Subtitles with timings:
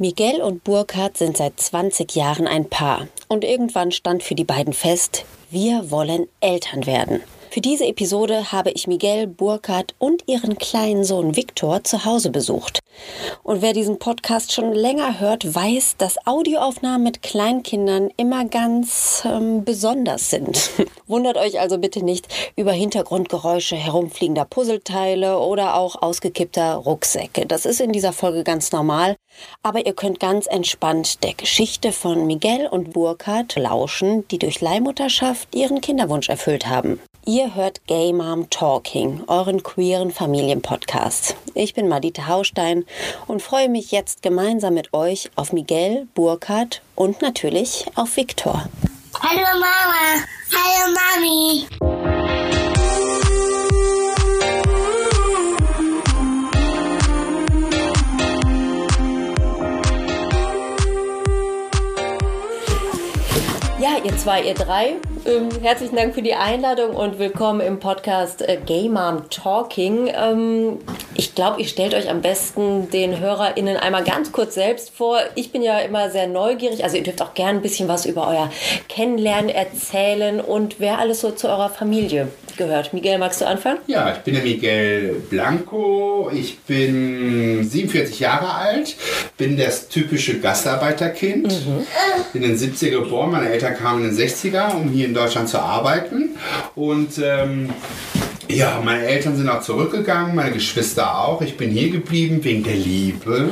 [0.00, 3.08] Miguel und Burkhard sind seit 20 Jahren ein Paar.
[3.26, 7.20] Und irgendwann stand für die beiden fest, wir wollen Eltern werden.
[7.58, 12.78] Für diese Episode habe ich Miguel, Burkhard und ihren kleinen Sohn Viktor zu Hause besucht.
[13.42, 19.64] Und wer diesen Podcast schon länger hört, weiß, dass Audioaufnahmen mit Kleinkindern immer ganz ähm,
[19.64, 20.70] besonders sind.
[21.08, 27.44] Wundert euch also bitte nicht über Hintergrundgeräusche herumfliegender Puzzleteile oder auch ausgekippter Rucksäcke.
[27.44, 29.16] Das ist in dieser Folge ganz normal,
[29.64, 35.56] aber ihr könnt ganz entspannt der Geschichte von Miguel und Burkhard lauschen, die durch Leihmutterschaft
[35.56, 37.00] ihren Kinderwunsch erfüllt haben.
[37.24, 41.36] Ihr hört Gay Mom Talking, euren queeren Familienpodcast.
[41.54, 42.84] Ich bin Madita Haustein
[43.26, 48.68] und freue mich jetzt gemeinsam mit euch auf Miguel, Burkhard und natürlich auf Viktor.
[49.20, 51.66] Hallo Mama, hallo Mami.
[63.80, 68.42] Ja, ihr zwei, ihr drei, ähm, herzlichen Dank für die Einladung und willkommen im Podcast
[68.42, 70.08] äh, Gay Mom Talking.
[70.14, 70.78] Ähm,
[71.14, 75.18] ich glaube, ihr stellt euch am besten den HörerInnen einmal ganz kurz selbst vor.
[75.34, 78.28] Ich bin ja immer sehr neugierig, also ihr dürft auch gerne ein bisschen was über
[78.28, 78.50] euer
[78.88, 82.92] Kennenlernen erzählen und wer alles so zu eurer Familie gehört.
[82.92, 83.78] Miguel, magst du anfangen?
[83.86, 86.30] Ja, ich bin der Miguel Blanco.
[86.34, 88.96] Ich bin 47 Jahre alt,
[89.38, 91.54] bin das typische Gastarbeiterkind.
[92.32, 95.48] Bin in den 70er geboren, meine Eltern kamen in den 60er, um hier in Deutschland
[95.48, 96.36] zu arbeiten.
[96.74, 97.70] Und ähm,
[98.48, 101.42] ja, meine Eltern sind auch zurückgegangen, meine Geschwister auch.
[101.42, 103.50] Ich bin hier geblieben wegen der Liebe.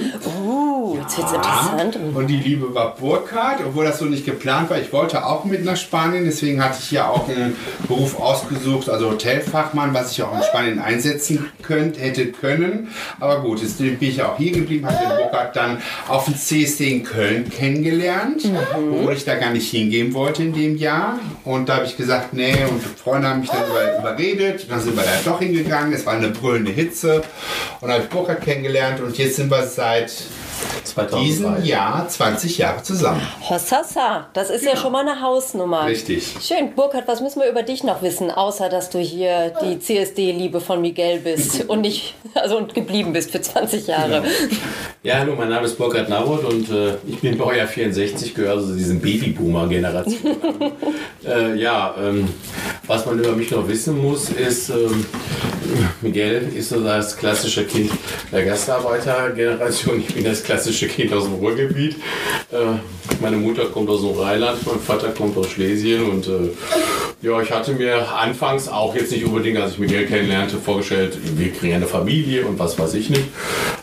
[0.86, 1.98] Uh, jetzt wird's interessant.
[2.14, 4.78] Und die Liebe war Burkhardt, obwohl das so nicht geplant war.
[4.78, 7.56] Ich wollte auch mit nach Spanien, deswegen hatte ich ja auch einen
[7.88, 12.88] Beruf ausgesucht, also Hotelfachmann, was ich auch in Spanien einsetzen könnt, hätte können.
[13.18, 16.90] Aber gut, jetzt bin ich auch hier geblieben, habe den Burkhardt dann auf dem CSD
[16.92, 21.18] in Köln kennengelernt, obwohl ich da gar nicht hingehen wollte in dem Jahr.
[21.44, 24.70] Und da habe ich gesagt, nee, und Freunde haben mich dann über, überredet.
[24.70, 25.92] Dann sind wir da doch hingegangen.
[25.92, 27.22] Es war eine brüllende Hitze.
[27.80, 30.12] Und da habe ich Burkhardt kennengelernt und jetzt sind wir seit
[30.84, 31.24] 2002.
[31.24, 33.20] diesem Jahr 20 Jahre zusammen.
[33.48, 34.76] Hossassa, das ist ja.
[34.76, 35.86] schon mal eine Hausnummer.
[35.86, 36.34] Richtig.
[36.40, 36.74] Schön.
[36.74, 40.80] Burkhard, was müssen wir über dich noch wissen, außer dass du hier die CSD-Liebe von
[40.80, 44.24] Miguel bist und nicht, also und geblieben bist für 20 Jahre.
[45.02, 48.68] Ja, hallo, mein Name ist Burkhard Naroth und äh, ich bin Baujahr 64, gehöre also
[48.68, 50.36] zu diesen Babyboomer-Generation
[51.24, 52.28] äh, ja, ähm,
[52.86, 55.04] was man über mich noch wissen muss, ist, ähm,
[56.00, 57.90] Miguel ist so das klassische Kind
[58.32, 60.00] der Gastarbeitergeneration.
[60.00, 61.96] Ich bin das klassische Kind aus dem Ruhrgebiet.
[62.52, 62.78] Äh,
[63.20, 66.50] meine Mutter kommt aus dem Rheinland, mein Vater kommt aus Schlesien und äh,
[67.22, 71.52] ja, ich hatte mir anfangs auch jetzt nicht unbedingt, als ich Miguel kennenlernte, vorgestellt, wir
[71.52, 73.24] kriegen eine Familie und was weiß ich nicht.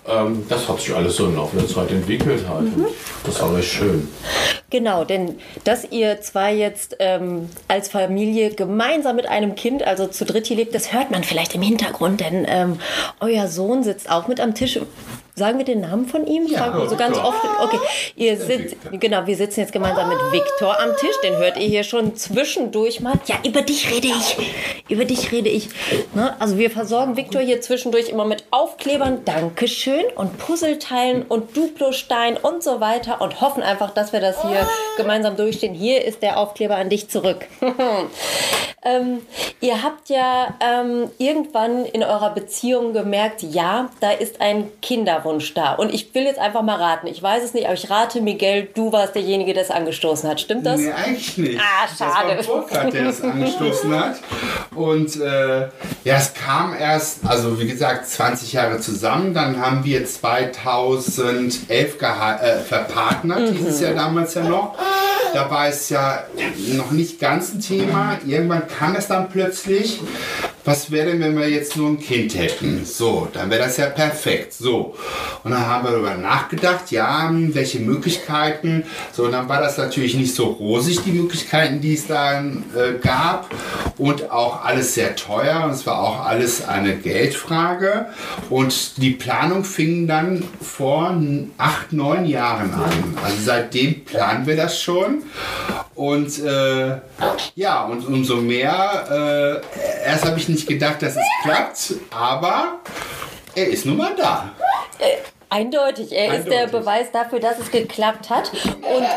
[0.07, 2.67] Ähm, das hat sich alles so im Laufe der Zeit entwickelt halt.
[2.75, 2.87] Und
[3.25, 4.07] Das war recht schön.
[4.69, 10.25] Genau, denn dass ihr zwei jetzt ähm, als Familie gemeinsam mit einem Kind, also zu
[10.25, 12.79] dritt hier lebt, das hört man vielleicht im Hintergrund, denn ähm,
[13.19, 14.79] euer Sohn sitzt auch mit am Tisch.
[15.35, 16.45] Sagen wir den Namen von ihm?
[16.45, 17.39] Ja, Fragen wir so ganz oft.
[17.59, 17.79] Okay,
[18.15, 21.15] ihr sitzt, genau, wir sitzen jetzt gemeinsam mit Viktor am Tisch.
[21.23, 23.13] Den hört ihr hier schon zwischendurch mal.
[23.25, 24.37] Ja, über dich rede ich.
[24.89, 25.69] Über dich rede ich.
[26.13, 26.39] Ne?
[26.39, 32.61] Also wir versorgen Viktor hier zwischendurch immer mit Aufklebern, Dankeschön und Puzzleteilen und Duplostein und
[32.61, 34.67] so weiter und hoffen einfach, dass wir das hier
[34.97, 35.73] gemeinsam durchstehen.
[35.73, 37.47] Hier ist der Aufkleber an dich zurück.
[38.85, 39.19] ähm,
[39.61, 45.73] ihr habt ja ähm, irgendwann in eurer Beziehung gemerkt, ja, da ist ein Kinderwunsch da.
[45.73, 47.07] Und ich will jetzt einfach mal raten.
[47.07, 50.39] Ich weiß es nicht, aber ich rate, Miguel, du warst derjenige, der es angestoßen hat.
[50.41, 50.79] Stimmt das?
[50.79, 51.59] Nee, eigentlich nicht.
[51.59, 52.35] Ah, schade.
[52.37, 54.15] Das war Burkhardt, der das angestoßen hat.
[54.75, 55.61] Und äh,
[56.03, 59.33] ja, es kam erst, also wie gesagt, 20 Jahre zusammen.
[59.33, 63.55] Dann haben wir 2011 geha- äh, verpartnert, Mhm.
[63.57, 64.75] dieses Jahr damals ja noch.
[65.33, 66.25] Da war es ja
[66.75, 68.19] noch nicht ganz ein Thema.
[68.25, 69.99] Irgendwann kam es dann plötzlich.
[70.65, 72.85] Was wäre denn, wenn wir jetzt nur ein Kind hätten?
[72.85, 74.53] So, dann wäre das ja perfekt.
[74.53, 74.95] So.
[75.43, 78.85] Und dann haben wir darüber nachgedacht, ja, hm, welche Möglichkeiten.
[79.11, 82.97] So, und dann war das natürlich nicht so rosig, die Möglichkeiten, die es dann äh,
[82.97, 83.53] gab.
[83.97, 85.65] Und auch alles sehr teuer.
[85.65, 88.07] Und es war auch alles eine Geldfrage.
[88.49, 91.21] Und die Planung fing dann vor
[91.57, 93.17] acht, neun Jahren an.
[93.23, 95.23] Also seitdem planen wir das schon.
[95.95, 96.97] Und äh,
[97.55, 102.79] ja, und umso mehr, äh, erst habe ich nicht gedacht, dass es klappt, aber
[103.55, 104.51] er ist nun mal da.
[105.53, 106.11] Eindeutig.
[106.11, 106.79] Er ist der Eindeutig.
[106.79, 108.51] Beweis dafür, dass es geklappt hat.
[108.51, 109.05] Und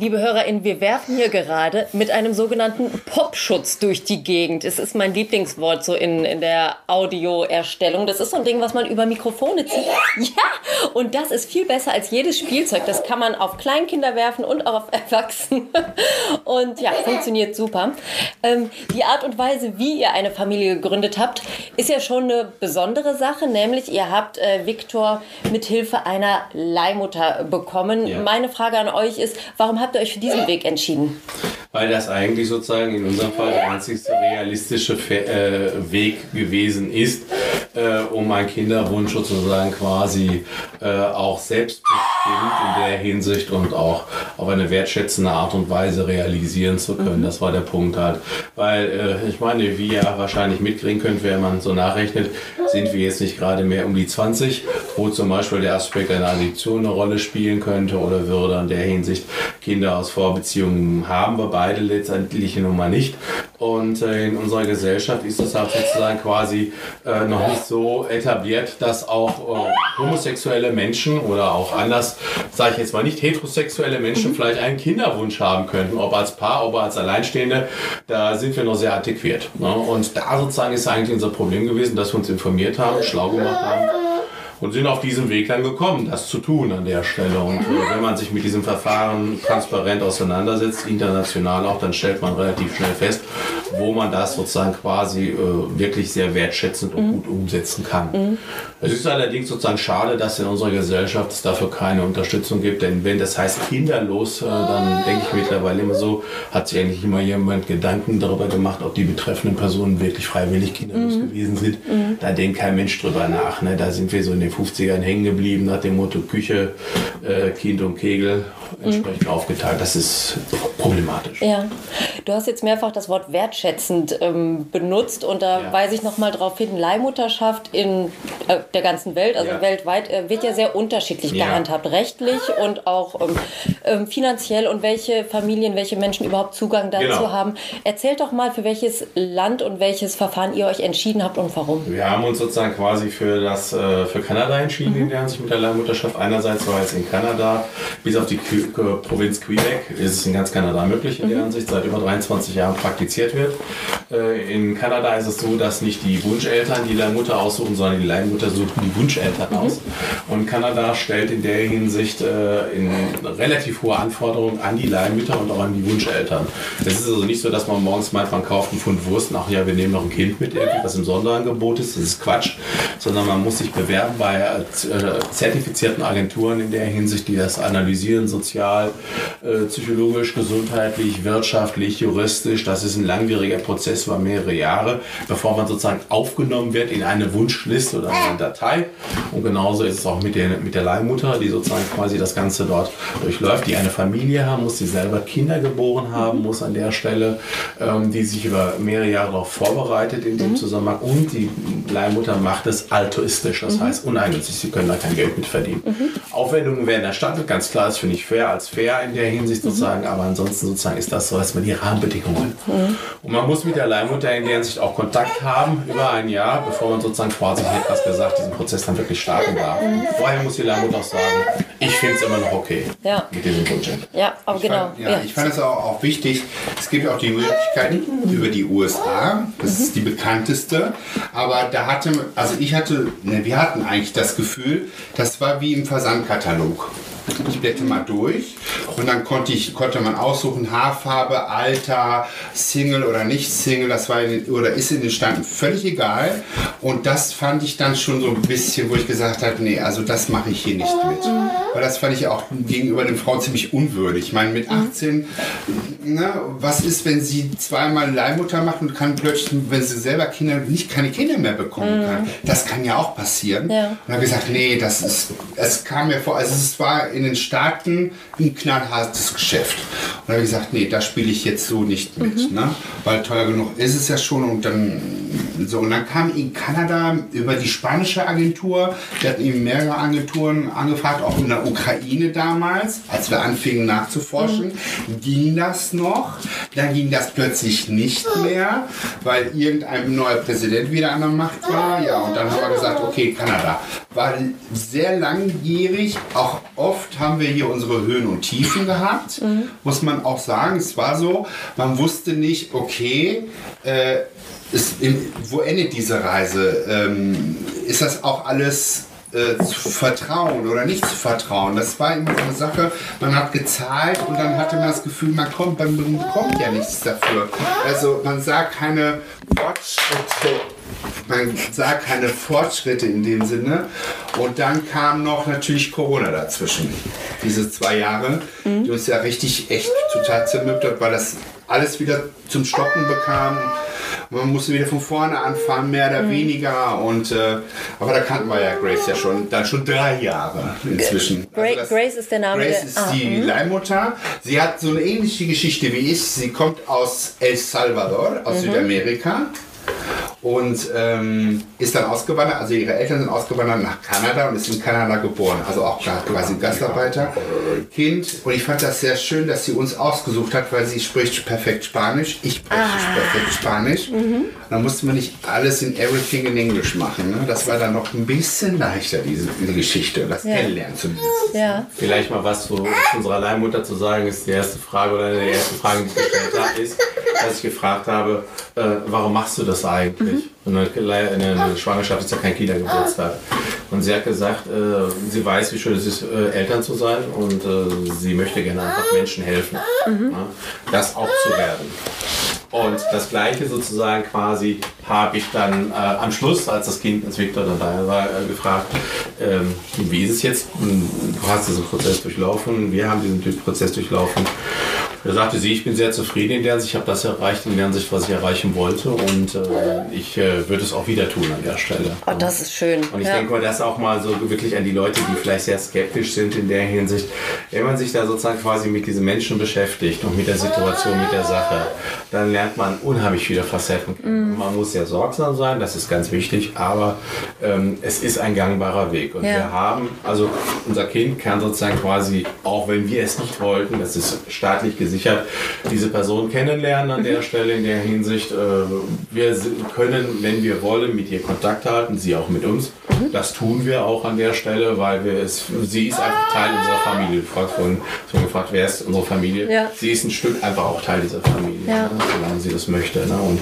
[0.00, 4.64] Liebe HörerInnen, wir werfen hier gerade mit einem sogenannten Popschutz durch die Gegend.
[4.64, 8.06] Es ist mein Lieblingswort so in, in der Audioerstellung.
[8.06, 9.86] Das ist so ein Ding, was man über Mikrofone zieht.
[10.18, 12.82] Ja, und das ist viel besser als jedes Spielzeug.
[12.86, 15.66] Das kann man auf Kleinkinder werfen und auch auf Erwachsene.
[16.44, 17.92] Und ja, funktioniert super.
[18.42, 21.42] Ähm, die Art und Weise, wie ihr eine Familie gegründet habt,
[21.76, 23.27] ist ja schon eine besondere Sache.
[23.46, 28.06] Nämlich, ihr habt äh, Viktor mit Hilfe einer Leihmutter bekommen.
[28.06, 28.20] Ja.
[28.20, 31.20] Meine Frage an euch ist, warum habt ihr euch für diesen Weg entschieden?
[31.70, 37.24] Weil das eigentlich sozusagen in unserem Fall der einzigste realistische Fe äh, Weg gewesen ist,
[37.74, 40.46] äh, um einen Kinderwunsch sozusagen quasi
[40.80, 44.04] äh, auch selbstbestimmt in der Hinsicht und auch
[44.38, 47.22] auf eine wertschätzende Art und Weise realisieren zu können.
[47.22, 48.20] Das war der Punkt halt.
[48.56, 52.30] Weil äh, ich meine, wie ihr wahrscheinlich mitkriegen könnt, wenn man so nachrechnet,
[52.68, 54.64] sind wir jetzt nicht gerade mehr um die 20,
[54.96, 58.82] wo zum Beispiel der Aspekt einer Addition eine Rolle spielen könnte oder würde in der
[58.82, 59.24] Hinsicht
[59.60, 63.14] Kinder aus Vorbeziehungen haben wir beide letztendlich nun mal nicht.
[63.58, 66.72] Und äh, in unserer Gesellschaft ist das halt sozusagen quasi
[67.04, 72.18] äh, noch nicht so etabliert, dass auch äh, homosexuelle Menschen oder auch anders,
[72.52, 76.66] sage ich jetzt mal nicht heterosexuelle Menschen vielleicht einen Kinderwunsch haben könnten, ob als Paar,
[76.68, 77.68] ob als Alleinstehende,
[78.06, 79.50] da sind wir noch sehr antiquiert.
[79.58, 79.72] Ne?
[79.72, 83.62] Und da sozusagen ist eigentlich unser Problem gewesen, dass wir uns informiert haben, schlau gemacht
[83.62, 84.07] haben
[84.60, 87.38] und sind auf diesem Weg dann gekommen, das zu tun an der Stelle.
[87.38, 92.34] Und äh, wenn man sich mit diesem Verfahren transparent auseinandersetzt, international auch, dann stellt man
[92.34, 93.22] relativ schnell fest,
[93.78, 95.36] wo man das sozusagen quasi äh,
[95.78, 98.38] wirklich sehr wertschätzend und gut umsetzen kann.
[98.80, 103.04] Es ist allerdings sozusagen schade, dass in unserer Gesellschaft es dafür keine Unterstützung gibt, denn
[103.04, 107.20] wenn das heißt kinderlos, äh, dann denke ich mittlerweile immer so, hat sich eigentlich immer
[107.20, 111.78] jemand Gedanken darüber gemacht, ob die betreffenden Personen wirklich freiwillig kinderlos gewesen sind.
[112.20, 113.62] Da denkt kein Mensch drüber nach.
[113.62, 113.76] Ne?
[113.76, 116.74] Da sind wir so in den 50ern hängen geblieben nach dem Motto Küche,
[117.26, 118.44] äh, Kind und Kegel
[118.82, 119.80] entsprechend aufgeteilt.
[119.80, 120.38] Das ist
[120.78, 121.40] problematisch.
[121.42, 121.68] Ja,
[122.24, 125.72] du hast jetzt mehrfach das Wort wertschätzend ähm, benutzt und da Ja.
[125.72, 128.12] weise ich nochmal darauf hin, Leihmutterschaft in
[128.48, 129.60] äh, der ganzen Welt, also Ja.
[129.60, 131.46] weltweit, äh, wird ja sehr unterschiedlich Ja.
[131.46, 133.36] gehandhabt, rechtlich und auch ähm,
[133.84, 137.32] ähm, finanziell und welche Familien, welche Menschen überhaupt Zugang dazu Genau.
[137.32, 137.54] haben.
[137.84, 141.84] Erzählt doch mal, für welches Land und welches Verfahren ihr euch entschieden habt und warum.
[141.92, 145.50] Wir haben uns sozusagen quasi für das äh, für Kanada entschieden in der Hinsicht mit
[145.50, 146.16] der Leihmutterschaft.
[146.16, 147.64] Einerseits war es in Kanada,
[148.04, 151.84] bis auf die Provinz Quebec ist es in ganz Kanada möglich in der Hinsicht, seit
[151.84, 153.54] über 23 Jahren praktiziert wird.
[154.10, 158.06] Äh, in Kanada ist es so, dass nicht die Wunscheltern die Leihmutter aussuchen, sondern die
[158.06, 159.80] Leihmutter suchen die Wunscheltern aus.
[160.28, 162.90] Und Kanada stellt in der Hinsicht äh, in
[163.24, 166.46] relativ hohe Anforderungen an die Leihmütter und auch an die Wunscheltern.
[166.80, 169.50] Es ist also nicht so, dass man morgens meint, man kauft einen Pfund Wurst, ach
[169.50, 171.96] ja, wir nehmen noch ein Kind mit, was im Sonderangebot ist.
[171.96, 172.56] Das ist Quatsch.
[172.98, 178.28] Sondern man muss sich bewerben bei äh, zertifizierten Agenturen in der Hinsicht, die das analysieren,
[178.28, 178.90] sozial,
[179.42, 182.64] äh, psychologisch, gesundheitlich, wirtschaftlich, juristisch.
[182.64, 187.32] Das ist ein langwieriger Prozess über mehrere Jahre, bevor man sozusagen aufgenommen wird in eine
[187.32, 188.86] Wunschliste oder eine Datei.
[189.32, 192.64] Und genauso ist es auch mit der, mit der Leihmutter, die sozusagen quasi das Ganze
[192.64, 192.90] dort
[193.22, 197.40] durchläuft, die eine Familie haben muss, die selber Kinder geboren haben muss an der Stelle,
[197.80, 200.98] ähm, die sich über mehrere Jahre darauf vorbereitet in dem Zusammenhang.
[201.00, 201.48] Und die
[201.92, 205.82] Leihmutter macht es altruistisch, das heißt uneigennützig, sie können da kein Geld mit verdienen.
[206.32, 210.06] Aufwendungen werden erstattet, ganz klar, das finde ich fair als fair in der Hinsicht sozusagen,
[210.06, 212.56] aber ansonsten sozusagen ist das so erstmal die Rahmenbedingungen.
[213.22, 216.64] Und man muss mit der Leihmutter in der Hinsicht auch Kontakt haben über ein Jahr,
[216.66, 219.78] bevor man sozusagen quasi, ich hätte was gesagt, diesen Prozess dann wirklich starten darf.
[220.18, 221.22] Vorher muss die Leihmutter auch sagen,
[221.80, 223.24] ich finde es immer noch okay Ja.
[223.30, 223.88] mit diesem Wunsch.
[224.12, 224.74] Ja, aber Ich genau.
[224.88, 226.42] fand, ja, ich fand es auch, auch wichtig.
[226.78, 227.92] Es gibt auch die Möglichkeit
[228.24, 229.46] über die USA.
[229.60, 230.92] Das ist die bekannteste.
[231.32, 235.74] Aber da hatte, also ich hatte, ne, wir hatten eigentlich das Gefühl, das war wie
[235.74, 236.90] im Versandkatalog.
[237.48, 238.56] Ich blätter mal durch
[238.96, 244.22] und dann konnte, ich, konnte man aussuchen, Haarfarbe, Alter, Single oder nicht Single, das war
[244.22, 246.42] in den, oder ist in den Standen völlig egal.
[246.80, 250.02] Und das fand ich dann schon so ein bisschen, wo ich gesagt habe, nee, also
[250.02, 251.24] das mache ich hier nicht mit.
[251.74, 254.26] Weil das fand ich auch gegenüber den Frauen ziemlich unwürdig.
[254.28, 255.26] Ich meine, mit 18,
[256.04, 260.56] ne, was ist, wenn sie zweimal Leihmutter macht und kann plötzlich, wenn sie selber Kinder,
[260.56, 262.28] nicht keine Kinder mehr bekommen kann.
[262.42, 263.70] Das kann ja auch passieren.
[263.70, 263.88] Ja.
[263.88, 267.10] Und dann habe ich gesagt, nee, das ist, es kam mir vor, also es war
[267.18, 269.76] in den Staaten ein knallhartes Geschäft.
[269.78, 272.74] Und dann habe ich gesagt, nee, da spiele ich jetzt so nicht mit, ne?
[273.04, 275.02] weil teuer genug ist es ja schon und dann
[275.66, 280.70] so und dann kam in Kanada über die spanische Agentur, die hatten eben mehrere Agenturen
[280.70, 284.72] angefragt, auch in der Ukraine damals, als wir anfingen nachzuforschen,
[285.20, 286.38] ging das noch,
[286.74, 288.86] dann ging das plötzlich nicht mehr,
[289.24, 293.02] weil irgendein neuer Präsident wieder an der Macht war, ja und dann haben wir gesagt,
[293.02, 293.80] okay, Kanada.
[294.14, 294.34] War
[294.72, 299.40] sehr langjährig, auch oft oft haben wir hier unsere Höhen und Tiefen gehabt,
[299.84, 300.76] muss man auch sagen.
[300.76, 301.46] Es war so,
[301.76, 303.44] man wusste nicht, okay,
[303.84, 304.18] äh,
[304.72, 306.84] ist, in, wo endet diese Reise?
[306.88, 311.74] Ähm, ist das auch alles äh, zu vertrauen oder nicht zu vertrauen?
[311.76, 315.30] Das war immer so eine Sache, man hat gezahlt und dann hatte man das Gefühl,
[315.30, 317.48] man kommt, man bekommt ja nichts dafür.
[317.86, 319.20] Also man sah keine
[319.56, 320.60] Fortschritte
[321.28, 323.86] man sah keine Fortschritte in dem Sinne.
[324.38, 326.92] Und dann kam noch natürlich Corona dazwischen.
[327.42, 332.24] Diese zwei Jahre, die uns ja richtig echt total zermürbt hat, weil das alles wieder
[332.48, 333.58] zum Stoppen bekam.
[334.30, 336.98] Man musste wieder von vorne anfangen, mehr oder weniger.
[337.00, 337.58] Und, äh,
[338.00, 341.46] aber da kannten wir ja Grace ja schon, dann schon drei Jahre inzwischen.
[341.54, 344.16] Also das- Grace ist der Name Grace ist Ah, die Leihmutter.
[344.42, 346.22] Sie hat so eine ähnliche Geschichte wie ich.
[346.22, 349.46] Sie kommt aus El Salvador, aus Südamerika.
[350.40, 354.80] Und ähm, ist dann ausgewandert, also ihre Eltern sind ausgewandert nach Kanada und ist in
[354.80, 355.58] Kanada geboren.
[355.66, 358.36] Also auch gerade quasi ein Gastarbeiterkind.
[358.44, 361.84] Und ich fand das sehr schön, dass sie uns ausgesucht hat, weil sie spricht perfekt
[361.84, 362.38] Spanisch.
[362.42, 362.80] Ich spreche
[363.14, 364.10] perfekt Spanisch.
[364.70, 367.30] Dann musste man nicht alles in Everything in English machen.
[367.30, 367.38] Ne?
[367.46, 371.26] Das war dann noch ein bisschen leichter, diese, diese Geschichte, das Kennenlernen zumindest.
[371.54, 371.86] ja.
[371.96, 375.52] Vielleicht mal was zu unserer Leihmutter zu sagen, ist die erste Frage oder eine der
[375.52, 376.98] ersten Fragen, die ich gestellt habe, ist,
[377.42, 380.27] dass ich gefragt habe, äh, warum machst du das eigentlich?
[380.64, 383.32] Und eine, eine Schwangerschaft ist ja kein Kindergeburtstag.
[383.90, 387.18] Und sie hat gesagt, äh, sie weiß, wie schön es ist, äh, Eltern zu sein
[387.34, 390.46] und äh, sie möchte gerne einfach Menschen helfen, ja,
[390.92, 391.86] das auch zu werden.
[392.70, 397.38] Und das gleiche sozusagen quasi habe ich dann äh, am Schluss, als das Kind, als
[397.38, 398.94] Victor dann da war, äh, gefragt,
[399.40, 400.66] ähm, wie ist es jetzt?
[400.78, 401.08] Hm,
[401.40, 404.44] Du hast diesen Prozess durchlaufen, wir haben diesen Prozess durchlaufen.
[405.28, 407.76] Da sagte sie, ich bin sehr zufrieden in der Hinsicht, ich habe das erreicht in
[407.76, 411.44] der Hinsicht, was ich erreichen wollte und äh, ich äh, würde es auch wieder tun
[411.54, 412.16] an der Stelle.
[412.26, 413.00] Oh, das ist schön.
[413.12, 413.34] Und ich ja.
[413.34, 416.56] denke mal, das auch mal so wirklich an die Leute, die vielleicht sehr skeptisch sind
[416.56, 417.26] in der Hinsicht.
[417.70, 421.30] Wenn man sich da sozusagen quasi mit diesen Menschen beschäftigt und mit der Situation, mit
[421.30, 421.88] der Sache,
[422.30, 424.16] dann lernt man unheimlich viele Facetten.
[424.16, 424.56] kennen.
[424.56, 427.18] Man muss sehr sorgsam sein, das ist ganz wichtig, aber
[427.62, 429.34] ähm, es ist ein gangbarer Weg.
[429.34, 429.50] Und Ja.
[429.56, 430.48] wir haben, also
[430.86, 435.46] unser Kind kann sozusagen quasi, auch wenn wir es nicht wollten, das ist staatlich gesichert,
[435.90, 438.52] diese Person kennenlernen an der Stelle in der Hinsicht.
[438.52, 438.54] Äh,
[439.30, 439.56] wir
[439.94, 442.92] können, wenn wir wollen, mit ihr Kontakt halten, sie auch mit uns.
[443.32, 446.98] Das tun wir auch an der Stelle, weil wir es, sie ist einfach Teil unserer
[446.98, 447.40] Familie.
[447.40, 448.00] Du fragst vorhin,
[448.32, 449.70] so gefragt, wer ist unsere Familie?
[449.70, 449.90] Ja.
[449.94, 452.02] Sie ist ein Stück einfach auch Teil dieser Familie, Ja.
[452.04, 453.18] ne, solange sie das möchte.
[453.26, 453.34] Ne?
[453.36, 453.60] Und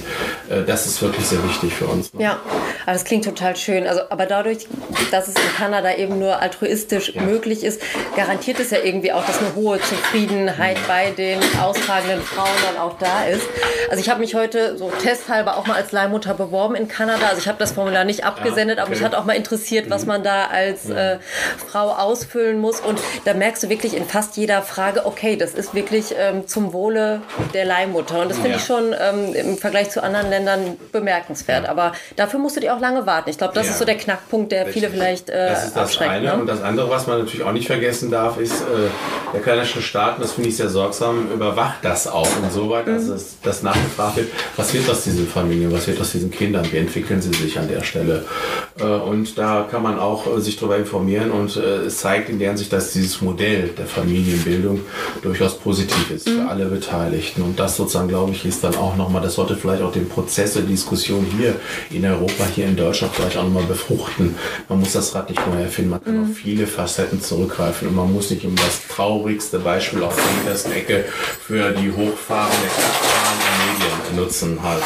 [0.54, 2.12] äh, das ist wirklich sehr wichtig für uns.
[2.12, 2.24] Ne?
[2.24, 2.40] Ja,
[2.84, 3.86] aber das klingt total schön.
[3.86, 4.66] Also, aber dadurch,
[5.10, 7.80] dass es in Kanada eben nur altruistisch möglich ist,
[8.14, 12.98] garantiert es ja irgendwie auch, dass eine hohe Zufriedenheit bei den austragenden Frauen dann auch
[12.98, 13.42] da ist.
[13.90, 17.26] Also ich habe mich heute so testhalber auch mal als Leihmutter beworben in Kanada.
[17.28, 19.06] Also ich habe das Formular nicht abgesendet, aber mich okay.
[19.06, 21.18] hat auch mal interessiert, was man da als äh,
[21.70, 22.80] Frau ausfüllen muss.
[22.80, 26.72] Und da merkst du wirklich in fast jeder Frage, okay, das ist wirklich ähm, zum
[26.72, 27.22] Wohle
[27.54, 28.20] der Leihmutter.
[28.22, 28.56] Und das finde Ja.
[28.56, 31.68] ich schon ähm, im Vergleich zu anderen Ländern bemerkenswert.
[31.68, 33.30] Aber dafür musst du dir auch lange warten.
[33.30, 33.72] Ich glaube, das Ja.
[33.72, 36.32] ist so der Knackpunkt, der viele vielleicht äh, Das ist das eine.
[36.34, 36.52] Und Ne?
[36.52, 38.64] das andere, was man natürlich auch nicht vergessen darf, ist, äh,
[39.32, 43.36] der kanadische Staat, und das finde ich sehr sorgsam, überwacht das auch insoweit, dass es
[43.42, 47.20] das nachgefragt wird, was wird aus diesen Familien, was wird aus diesen Kindern, wie entwickeln
[47.20, 48.24] sie sich an der Stelle.
[48.78, 52.38] Äh, und da kann man auch äh, sich darüber informieren und äh, es zeigt in
[52.38, 54.80] der Hinsicht, dass dieses Modell der Familienbildung
[55.22, 57.42] durchaus positiv ist für alle Beteiligten.
[57.42, 60.54] Und das sozusagen, glaube ich, ist dann auch nochmal, das sollte vielleicht auch den Prozess
[60.54, 61.56] der Diskussion hier
[61.90, 64.34] in Europa, hier in Deutschland vielleicht auch nochmal befruchten.
[64.68, 68.12] Man muss das Rad nicht neu erfinden, man kann auf viele Facetten zurückgreifen und man
[68.12, 71.04] muss nicht immer das traurigste Beispiel auf der hintersten Ecke
[71.46, 74.82] für die hochfahrende kraftfahrende Medien nutzen halt.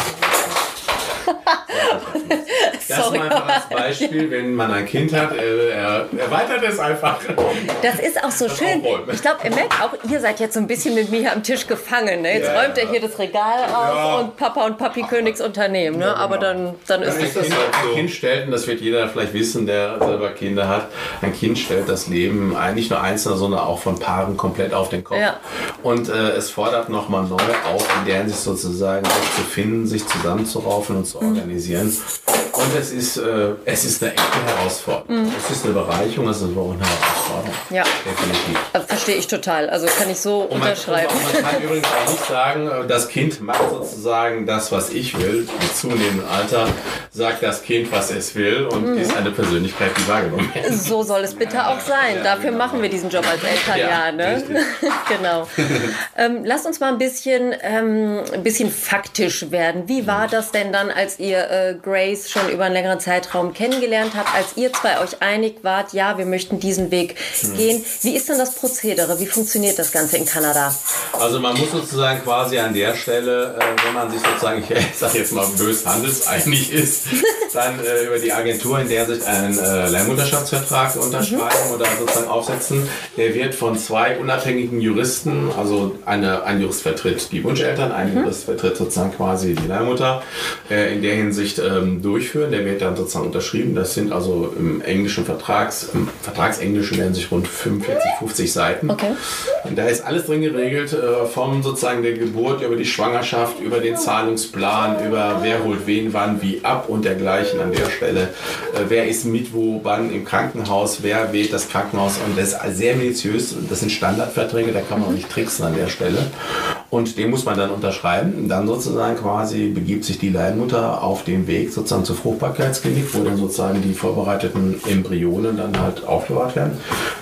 [2.88, 3.18] Das Sorry.
[3.18, 7.20] mal einfach als Beispiel, wenn man ein Kind hat, äh, er erweitert es einfach.
[7.82, 8.80] Das ist auch so Das schön.
[8.84, 9.08] aufräumen.
[9.12, 11.42] Ich glaube, ihr merkt auch, ihr seid jetzt so ein bisschen mit mir hier am
[11.42, 12.22] Tisch gefangen.
[12.22, 12.34] Ne?
[12.34, 12.82] Jetzt Ja, räumt ja.
[12.84, 14.16] er hier das Regal auf Ja.
[14.18, 15.98] und Papa und Papi Königs Unternehmen.
[15.98, 16.14] Ne?
[16.16, 17.42] Aber dann, dann ist es das.
[17.44, 20.88] kind, ein kind stellt, und das wird jeder vielleicht wissen, der selber Kinder hat,
[21.22, 24.88] ein Kind stellt das Leben ein- nicht nur einzelner, sondern auch von Paaren komplett auf
[24.88, 25.18] den Kopf.
[25.20, 25.36] Ja.
[25.82, 27.36] Und äh, es fordert nochmal neu
[27.72, 31.36] auf, in der Hinsicht sozusagen sich zu finden, sich zusammenzuraufen und zu Mhm.
[31.36, 31.96] organisieren.
[32.52, 35.32] Und es ist, äh, es ist eine echte Herausforderung.
[35.38, 37.39] Es ist eine Bereicherung, es ist aber auch eine Herausforderung.
[37.39, 37.39] Mhm.
[37.70, 37.84] Ja.
[38.04, 38.58] Definitiv.
[38.72, 39.70] Also, verstehe ich total.
[39.70, 41.12] Also kann ich so man, unterschreiben.
[41.12, 45.18] und man kann übrigens auch nicht sagen, äh, das Kind macht sozusagen das, was ich
[45.18, 45.48] will.
[45.60, 46.68] Mit zunehmendem Alter
[47.10, 50.72] sagt das Kind, was es will und ist eine Persönlichkeit, die wahrgenommen wird.
[50.72, 52.16] So soll es bitte auch sein.
[52.16, 52.64] Ja, Dafür genau.
[52.64, 54.06] machen wir diesen Job als Eltern ja.
[54.06, 54.42] Ja, ne?
[55.08, 55.48] genau.
[56.16, 59.88] ähm, lasst uns mal ein bisschen, ähm, ein bisschen faktisch werden.
[59.88, 64.12] Wie war das denn dann, als ihr äh, Grace schon über einen längeren Zeitraum kennengelernt
[64.16, 67.56] habt, als ihr zwei euch einig wart, ja, wir möchten diesen Weg hm.
[67.56, 67.84] gehen.
[68.02, 69.18] Wie ist denn das Prozedere?
[69.18, 70.74] Wie funktioniert das Ganze in Kanada?
[71.12, 75.18] Also man muss sozusagen quasi an der Stelle, äh, wenn man sich sozusagen, ich sage
[75.18, 77.04] jetzt mal bös handelseinig ist,
[77.52, 81.74] dann äh, über die Agentur in der sich einen äh, Leihmutterschaftsvertrag unterschreiben mhm.
[81.74, 82.88] oder sozusagen aufsetzen.
[83.16, 88.20] Der wird von zwei unabhängigen Juristen, also eine, ein Jurist vertritt die Wunscheltern, ein mhm.
[88.20, 90.22] Jurist vertritt sozusagen quasi die Leihmutter,
[90.70, 92.50] äh, in der Hinsicht ähm, durchführen.
[92.50, 93.74] Der wird dann sozusagen unterschrieben.
[93.74, 98.90] Das sind also im englischen Vertrags, im Vertragsenglischen werden sich rund 45, 50 Seiten.
[98.90, 99.12] Okay.
[99.64, 103.78] Und da ist alles drin geregelt, äh, vom sozusagen der Geburt über die Schwangerschaft, über
[103.78, 108.22] den Zahlungsplan, über wer holt wen wann wie ab und dergleichen an der Stelle.
[108.74, 112.76] Äh, wer ist mit wo wann im Krankenhaus, wer wählt das Krankenhaus und das ist
[112.76, 113.54] sehr minutiös.
[113.68, 116.30] Das sind Standardverträge, da kann man auch nicht tricksen an der Stelle.
[116.90, 118.48] Und den muss man dann unterschreiben.
[118.48, 123.36] Dann sozusagen quasi begibt sich die Leihmutter auf den Weg sozusagen zur Fruchtbarkeitsklinik, wo dann
[123.36, 126.72] sozusagen die vorbereiteten Embryonen dann halt aufbewahrt werden.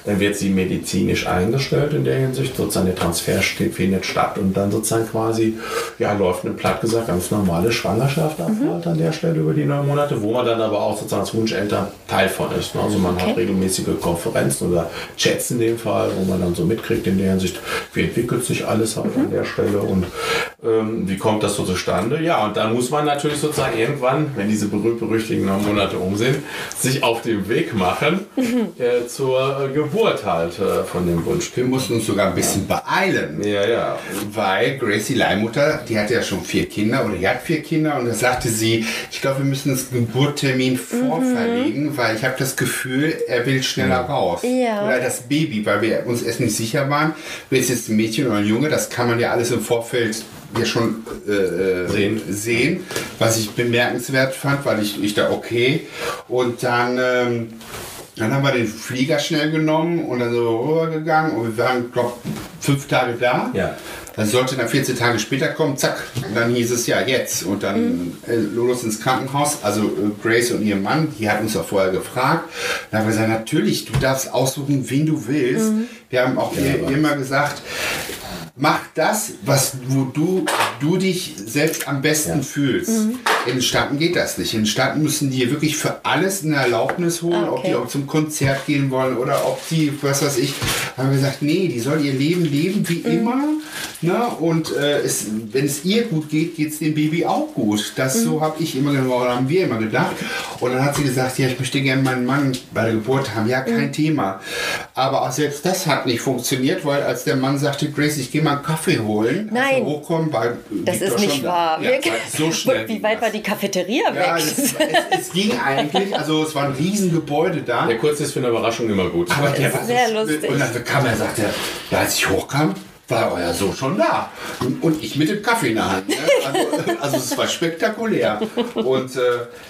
[0.06, 4.70] Dann wird sie medizinisch eingestellt in der Hinsicht, sozusagen der Transfer findet statt und dann
[4.70, 5.58] sozusagen quasi,
[5.98, 8.70] ja, läuft eine platt gesagt ganz normale Schwangerschaft ab mhm.
[8.70, 11.34] halt an der Stelle über die neun Monate, wo man dann aber auch sozusagen als
[11.34, 12.74] Wunscheltern Teil von ist.
[12.74, 12.80] Ne?
[12.80, 13.26] Also man okay.
[13.26, 17.30] hat regelmäßige Konferenzen oder Chats in dem Fall, wo man dann so mitkriegt in der
[17.30, 17.60] Hinsicht,
[17.92, 19.24] wie entwickelt sich alles halt mhm.
[19.24, 20.06] an der Stelle und
[20.64, 22.20] ähm, wie kommt das so zustande?
[22.20, 26.38] Ja, und dann muss man natürlich sozusagen irgendwann, wenn diese berühmt-berüchtigten neun Monate um sind,
[26.76, 28.72] sich auf den Weg machen mhm.
[28.76, 31.52] äh, zur äh, Geburt halt äh, von dem Wunsch.
[31.54, 33.40] Wir mussten uns sogar ein bisschen beeilen.
[33.44, 33.98] Ja, ja.
[34.32, 38.06] Weil Gracie Leihmutter, die hatte ja schon vier Kinder oder die hat vier Kinder und
[38.06, 41.08] da sagte sie, ich glaube, wir müssen das Geburtstermin mhm.
[41.08, 44.40] vorverlegen, weil ich habe das Gefühl, er will schneller raus.
[44.42, 44.84] Ja.
[44.84, 47.14] Oder das Baby, weil wir uns erst nicht sicher waren,
[47.48, 50.24] will es jetzt ein Mädchen oder ein Junge, das kann man ja alles im Vorfeld
[50.58, 52.22] ja schon äh, äh, sehen.
[52.28, 52.86] sehen,
[53.18, 55.86] was ich bemerkenswert fand, weil ich, ich da okay.
[56.26, 57.48] Und dann, ähm,
[58.16, 62.14] dann haben wir den Flieger schnell genommen und dann so rübergegangen und wir waren, glaube
[62.60, 63.50] fünf Tage da.
[63.54, 63.76] Ja.
[64.18, 66.02] Dann sollte dann 14 Tage später kommen, zack.
[66.26, 67.44] Und dann hieß es ja jetzt.
[67.44, 68.16] Und dann mhm.
[68.26, 69.62] äh, los ins Krankenhaus.
[69.62, 72.48] Also äh, Grace und ihr Mann, die hatten uns auch vorher gefragt.
[72.90, 75.70] Dann haben wir gesagt, natürlich, du darfst aussuchen, wen du willst.
[75.70, 75.88] Mhm.
[76.10, 77.60] Wir haben auch ja, immer gesagt,
[78.56, 80.44] mach das, was, wo du,
[80.80, 82.42] du dich selbst am besten ja.
[82.42, 82.90] fühlst.
[82.90, 83.18] Mhm.
[83.46, 84.54] In Staaten geht das nicht.
[84.54, 87.56] In Staaten müssen die wirklich für alles eine Erlaubnis holen, ah, okay.
[87.56, 90.54] ob die auch zum Konzert gehen wollen oder ob die, was weiß ich,
[90.96, 93.06] haben wir gesagt, nee, die soll ihr Leben leben wie mhm.
[93.06, 93.44] immer.
[94.00, 94.26] Ne?
[94.40, 97.92] Und äh, es, wenn es ihr gut geht, geht es dem Baby auch gut.
[97.96, 98.24] Das mhm.
[98.24, 100.16] so habe ich immer oder haben wir immer gedacht.
[100.60, 103.48] Und dann hat sie gesagt, ja, ich möchte gerne meinen Mann bei der Geburt haben.
[103.48, 103.92] Ja, kein mhm.
[103.92, 104.40] Thema.
[104.94, 108.42] Aber auch selbst das hat nicht funktioniert, weil als der Mann sagte, Grace, ich gehe
[108.42, 111.80] mal einen Kaffee holen, Nein, hochkommen, war das ist nicht wahr.
[111.82, 111.90] Ja,
[112.36, 114.32] so schnell Wie weit war die Cafeteria weg?
[114.36, 114.74] es, es,
[115.10, 117.86] es, ging eigentlich, also es war ein Riesengebäude da.
[117.86, 119.30] Der kurz ist für eine Überraschung immer gut.
[119.36, 120.50] Aber der war sehr lustig.
[120.50, 121.54] Und dann kam er, sagte er,
[121.90, 122.74] ja, als ich hochkam,
[123.08, 124.30] war euer so schon da.
[124.80, 126.08] Und ich mit dem Kaffee in der Hand.
[126.08, 126.16] Ne?
[126.44, 128.40] Also, also, es war spektakulär.
[128.74, 129.20] Und äh,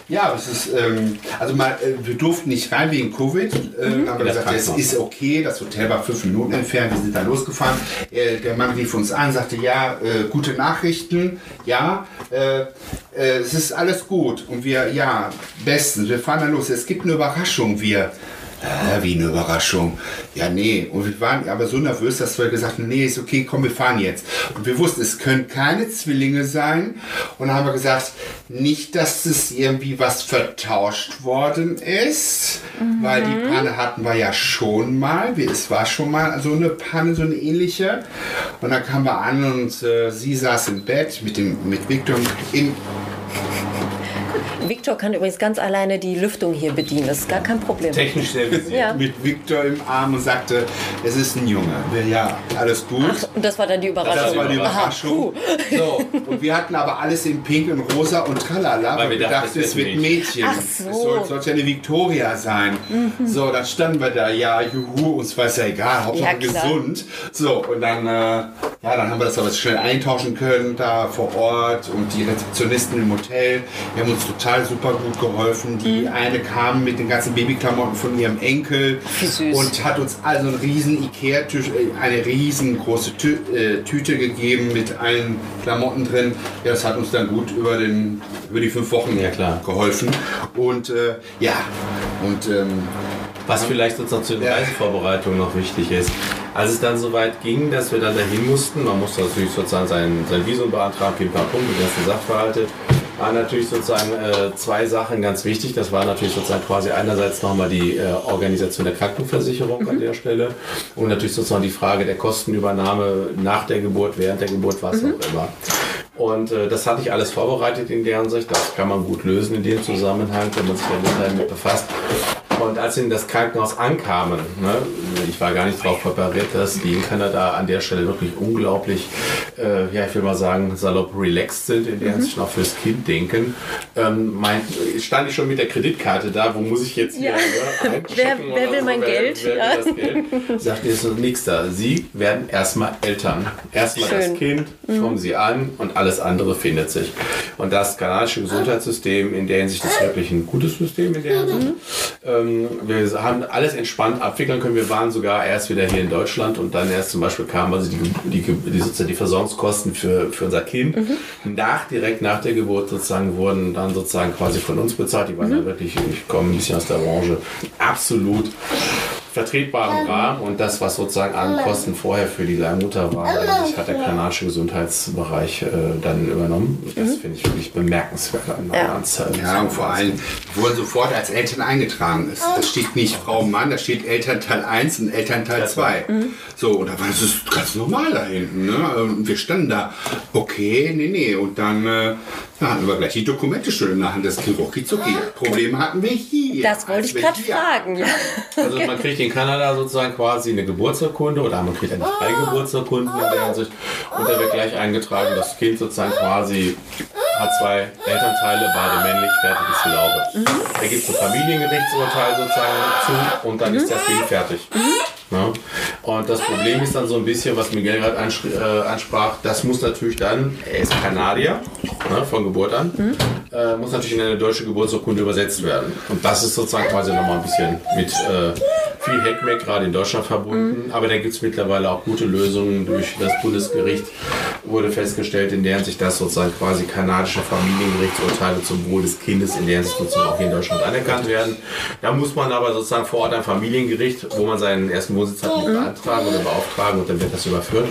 [0.09, 3.55] ja, es ist, ähm, also mal, äh, wir durften nicht rein wegen Covid.
[3.55, 4.09] Äh, mhm.
[4.09, 7.23] haben wir gesagt, es ist okay, das Hotel war fünf Minuten entfernt, wir sind da
[7.23, 7.79] losgefahren.
[8.11, 12.67] Äh, der Mann rief uns an, sagte, ja, äh, gute Nachrichten, ja, äh,
[13.13, 14.45] es ist alles gut.
[14.49, 15.31] Und wir, ja,
[15.65, 16.71] bestens, wir fahren dann los.
[16.71, 18.13] Es gibt eine Überraschung, wir
[18.63, 19.99] äh, wie eine Überraschung.
[20.35, 20.89] Ja, nee.
[20.91, 23.71] Und wir waren aber so nervös, dass wir gesagt haben, nee, ist okay, komm, wir
[23.71, 24.25] fahren jetzt.
[24.55, 26.97] Und wir wussten, es können keine Zwillinge sein.
[27.39, 28.13] Und dann haben wir gesagt,
[28.49, 33.03] nicht, dass es irgendwie was vertauscht worden ist, mhm.
[33.03, 35.39] weil die Panne hatten wir ja schon mal.
[35.39, 38.05] Es war schon mal so eine Panne, so eine ähnliche.
[38.61, 42.17] Und dann kamen wir an und äh, sie saß im Bett mit, dem, mit Victor
[42.53, 42.75] im
[44.69, 47.07] Victor kann übrigens ganz alleine die Lüftung hier bedienen.
[47.07, 47.93] Das ist gar kein Problem.
[47.93, 48.93] Technisch sehr ja.
[48.95, 50.67] Mit Victor im Arm und sagte,
[51.05, 51.67] es ist ein Junge.
[52.09, 53.05] Ja, alles gut.
[53.11, 54.25] Ach, und das war dann die Überraschung.
[54.25, 55.35] Das war die Überraschung.
[55.35, 59.19] Aha, so, und wir hatten aber alles in Pink und Rosa und tralala, weil, wir
[59.19, 60.45] dachten, es wird ein Mädchen.
[60.47, 60.91] Ach so.
[60.91, 62.77] Es soll, sollte eine Victoria sein.
[62.89, 63.27] Mhm.
[63.27, 67.05] So, dann standen wir da, ja, juhu, uns war es ja egal, Hauptsache ja, gesund.
[67.33, 68.51] So, und dann, äh, ja,
[68.83, 73.13] dann haben wir das aber schnell eintauschen können da vor Ort und die Rezeptionisten im
[73.13, 73.63] Hotel,
[73.97, 75.79] die haben uns total total super gut geholfen.
[75.79, 76.09] Die mhm.
[76.09, 78.99] eine kam mit den ganzen Babyklamotten von ihrem Enkel
[79.53, 84.99] und hat uns also einen riesen Ikea-Tisch, äh, eine riesengroße Tü äh, Tüte gegeben mit
[84.99, 86.35] allen Klamotten drin.
[86.65, 89.61] Ja, das hat uns dann gut über, den, über die fünf Wochen ja, klar.
[89.65, 90.11] geholfen.
[90.57, 91.55] Und äh, ja,
[92.23, 92.83] und ähm,
[93.47, 94.55] was vielleicht sozusagen zur ja.
[94.55, 96.11] Reisevorbereitung noch wichtig ist.
[96.55, 100.25] Als es dann soweit ging, dass wir dann dahin mussten, man musste natürlich sozusagen sein,
[100.29, 102.67] sein Visum beantragen, ein paar Punkte, die ganzen Sachverhalte,
[103.19, 105.75] waren natürlich sozusagen äh, zwei Sachen ganz wichtig.
[105.75, 109.89] Das war natürlich sozusagen quasi einerseits nochmal die äh, Organisation der Krankenversicherung Mhm.
[109.89, 110.55] an der Stelle
[110.97, 115.15] und natürlich sozusagen die Frage der Kostenübernahme nach der Geburt, während der Geburt, was Mhm.
[115.21, 115.49] auch immer.
[116.17, 118.51] Und äh, das hatte ich alles vorbereitet in der Hinsicht.
[118.51, 120.87] Das kann man gut lösen in dem Zusammenhang, wenn man sich
[121.23, 121.85] damit befasst.
[122.61, 124.75] Und als sie in das Krankenhaus ankamen, ne,
[125.29, 129.07] ich war gar nicht darauf präpariert, dass die in Kanada an der Stelle wirklich unglaublich,
[129.59, 133.07] äh, ja, ich will mal sagen, salopp relaxed sind, in der Hinsicht auch fürs Kind
[133.07, 133.55] denken.
[133.97, 134.61] Ähm, mein,
[135.01, 137.37] stand ich schon mit der Kreditkarte da, wo muss ich jetzt hier Ja.
[137.37, 139.41] ne, Wer- wer will so, mein Geld?
[139.45, 139.65] Wer, Ja.
[139.85, 139.95] will das
[140.49, 140.61] Geld?
[140.61, 141.69] Sagte ich so, nix da.
[141.71, 143.47] Sie werden erstmal Eltern.
[143.73, 144.35] Erstmal das.
[144.35, 147.13] Kind, kommen Sie an und alles andere findet sich.
[147.57, 151.73] Und das kanadische Gesundheitssystem in der Hinsicht ist wirklich ein gutes System in der Hinsicht.
[152.25, 152.48] Ähm,
[152.83, 154.75] wir haben alles entspannt abwickeln können.
[154.75, 157.91] Wir waren sogar erst wieder hier in Deutschland und dann erst zum Beispiel kamen also
[157.91, 160.97] die, die, die, sozusagen die Versorgungskosten für, für unser Kind
[161.45, 165.29] nach, direkt nach der Geburt sozusagen wurden dann sozusagen quasi von uns bezahlt.
[165.29, 167.39] Die waren dann wirklich, ich komme ein bisschen aus der Branche,
[167.79, 168.51] absolut
[169.39, 173.89] vertretbaren Rahmen und das, was sozusagen an Kosten vorher für die Leihmutter war, das hat
[173.89, 175.67] der kanadische Gesundheitsbereich äh,
[176.03, 176.83] dann übernommen.
[176.97, 178.95] Das finde ich wirklich bemerkenswert an Ja.
[178.95, 179.33] Anzahl.
[179.41, 182.31] Ja, und vor allem die wurden sofort als Eltern eingetragen.
[182.33, 186.05] Es, da steht nicht Frau und Mann, da steht Elternteil 1 und Elternteil 2.
[186.57, 188.67] So, und da war das ist ganz normal da hinten.
[188.67, 188.95] Ne?
[188.97, 189.93] Und wir standen da,
[190.33, 191.35] okay, nee, nee.
[191.35, 192.15] Und dann äh,
[192.61, 194.25] hatten wir gleich die Dokumente schon in der Hand.
[194.25, 195.11] Das ging rucki zucki.
[195.35, 196.63] Probleme hatten wir hier.
[196.63, 197.97] Das wollte ich gerade fragen.
[197.97, 198.07] Ja.
[198.57, 203.13] Also man kriegt in Kanada sozusagen quasi eine Geburtsurkunde oder man kriegt eine drei Geburtsurkunden
[203.13, 203.71] in der Hinsicht
[204.17, 206.77] und da wird gleich eingetragen, das Kind sozusagen quasi
[207.39, 210.57] hat zwei Elternteile, beide männlich, fertig ist die Laube.
[210.81, 214.69] Da gibt es ein Familiengerichtsurteil sozusagen zu und dann ist das Ding fertig.
[215.31, 215.53] Ja.
[216.03, 219.83] Und das Problem ist dann so ein bisschen, was Miguel gerade äh, ansprach, das muss
[219.83, 221.61] natürlich dann, er ist Kanadier
[222.11, 223.15] ne, von Geburt an,
[223.53, 225.93] äh, muss natürlich in eine deutsche Geburtsurkunde übersetzt werden.
[226.09, 228.59] Und das ist sozusagen quasi nochmal ein bisschen mit äh,
[229.09, 230.91] viel Heckmeck gerade in Deutschland verbunden.
[230.93, 234.05] Aber da gibt es mittlerweile auch gute Lösungen durch das Bundesgericht.
[234.69, 239.67] Wurde festgestellt, in der Hinsicht, dass sozusagen quasi kanadische Familiengerichtsurteile zum Wohl des Kindes in
[239.67, 241.57] der Hinsicht sozusagen auch hier in Deutschland anerkannt werden.
[242.03, 245.57] Da muss man aber sozusagen vor Ort ein Familiengericht, wo man seinen ersten Wohnsitz hat,
[245.57, 247.87] mit beantragen oder beauftragen und dann wird das überführt.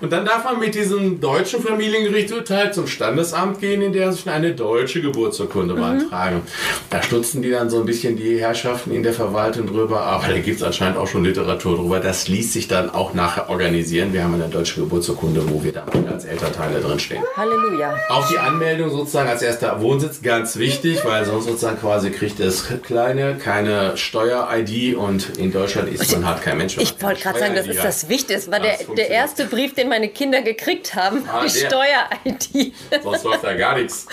[0.00, 4.54] Und dann darf man mit diesem deutschen Familiengerichtsurteil zum Standesamt gehen, in der Hinsicht eine
[4.54, 6.42] deutsche Geburtsurkunde beantragen.
[6.90, 10.38] Da stutzen die dann so ein bisschen die Herrschaften in der Verwaltung drüber, aber da
[10.38, 12.00] gibt es anscheinend auch schon Literatur drüber.
[12.00, 14.12] Das ließ sich dann auch nachher organisieren.
[14.12, 17.22] Wir haben eine deutsche Geburtsurkunde, wo wir dann als Elternteile drinstehen.
[17.36, 17.94] Halleluja.
[18.08, 22.64] Auch die Anmeldung sozusagen als erster Wohnsitz ganz wichtig, weil sonst sozusagen quasi kriegt das
[22.82, 26.76] Kleine keine Steuer-ID und in Deutschland ist man halt kein Mensch.
[26.78, 28.28] Ich wollte gerade sagen, das ist das Wichtigste.
[28.28, 31.24] Das war der, der erste Brief, den meine Kinder gekriegt haben.
[31.30, 31.50] Ah, die.
[31.50, 32.74] Steuer-ID.
[33.02, 34.06] Sonst läuft da gar nichts.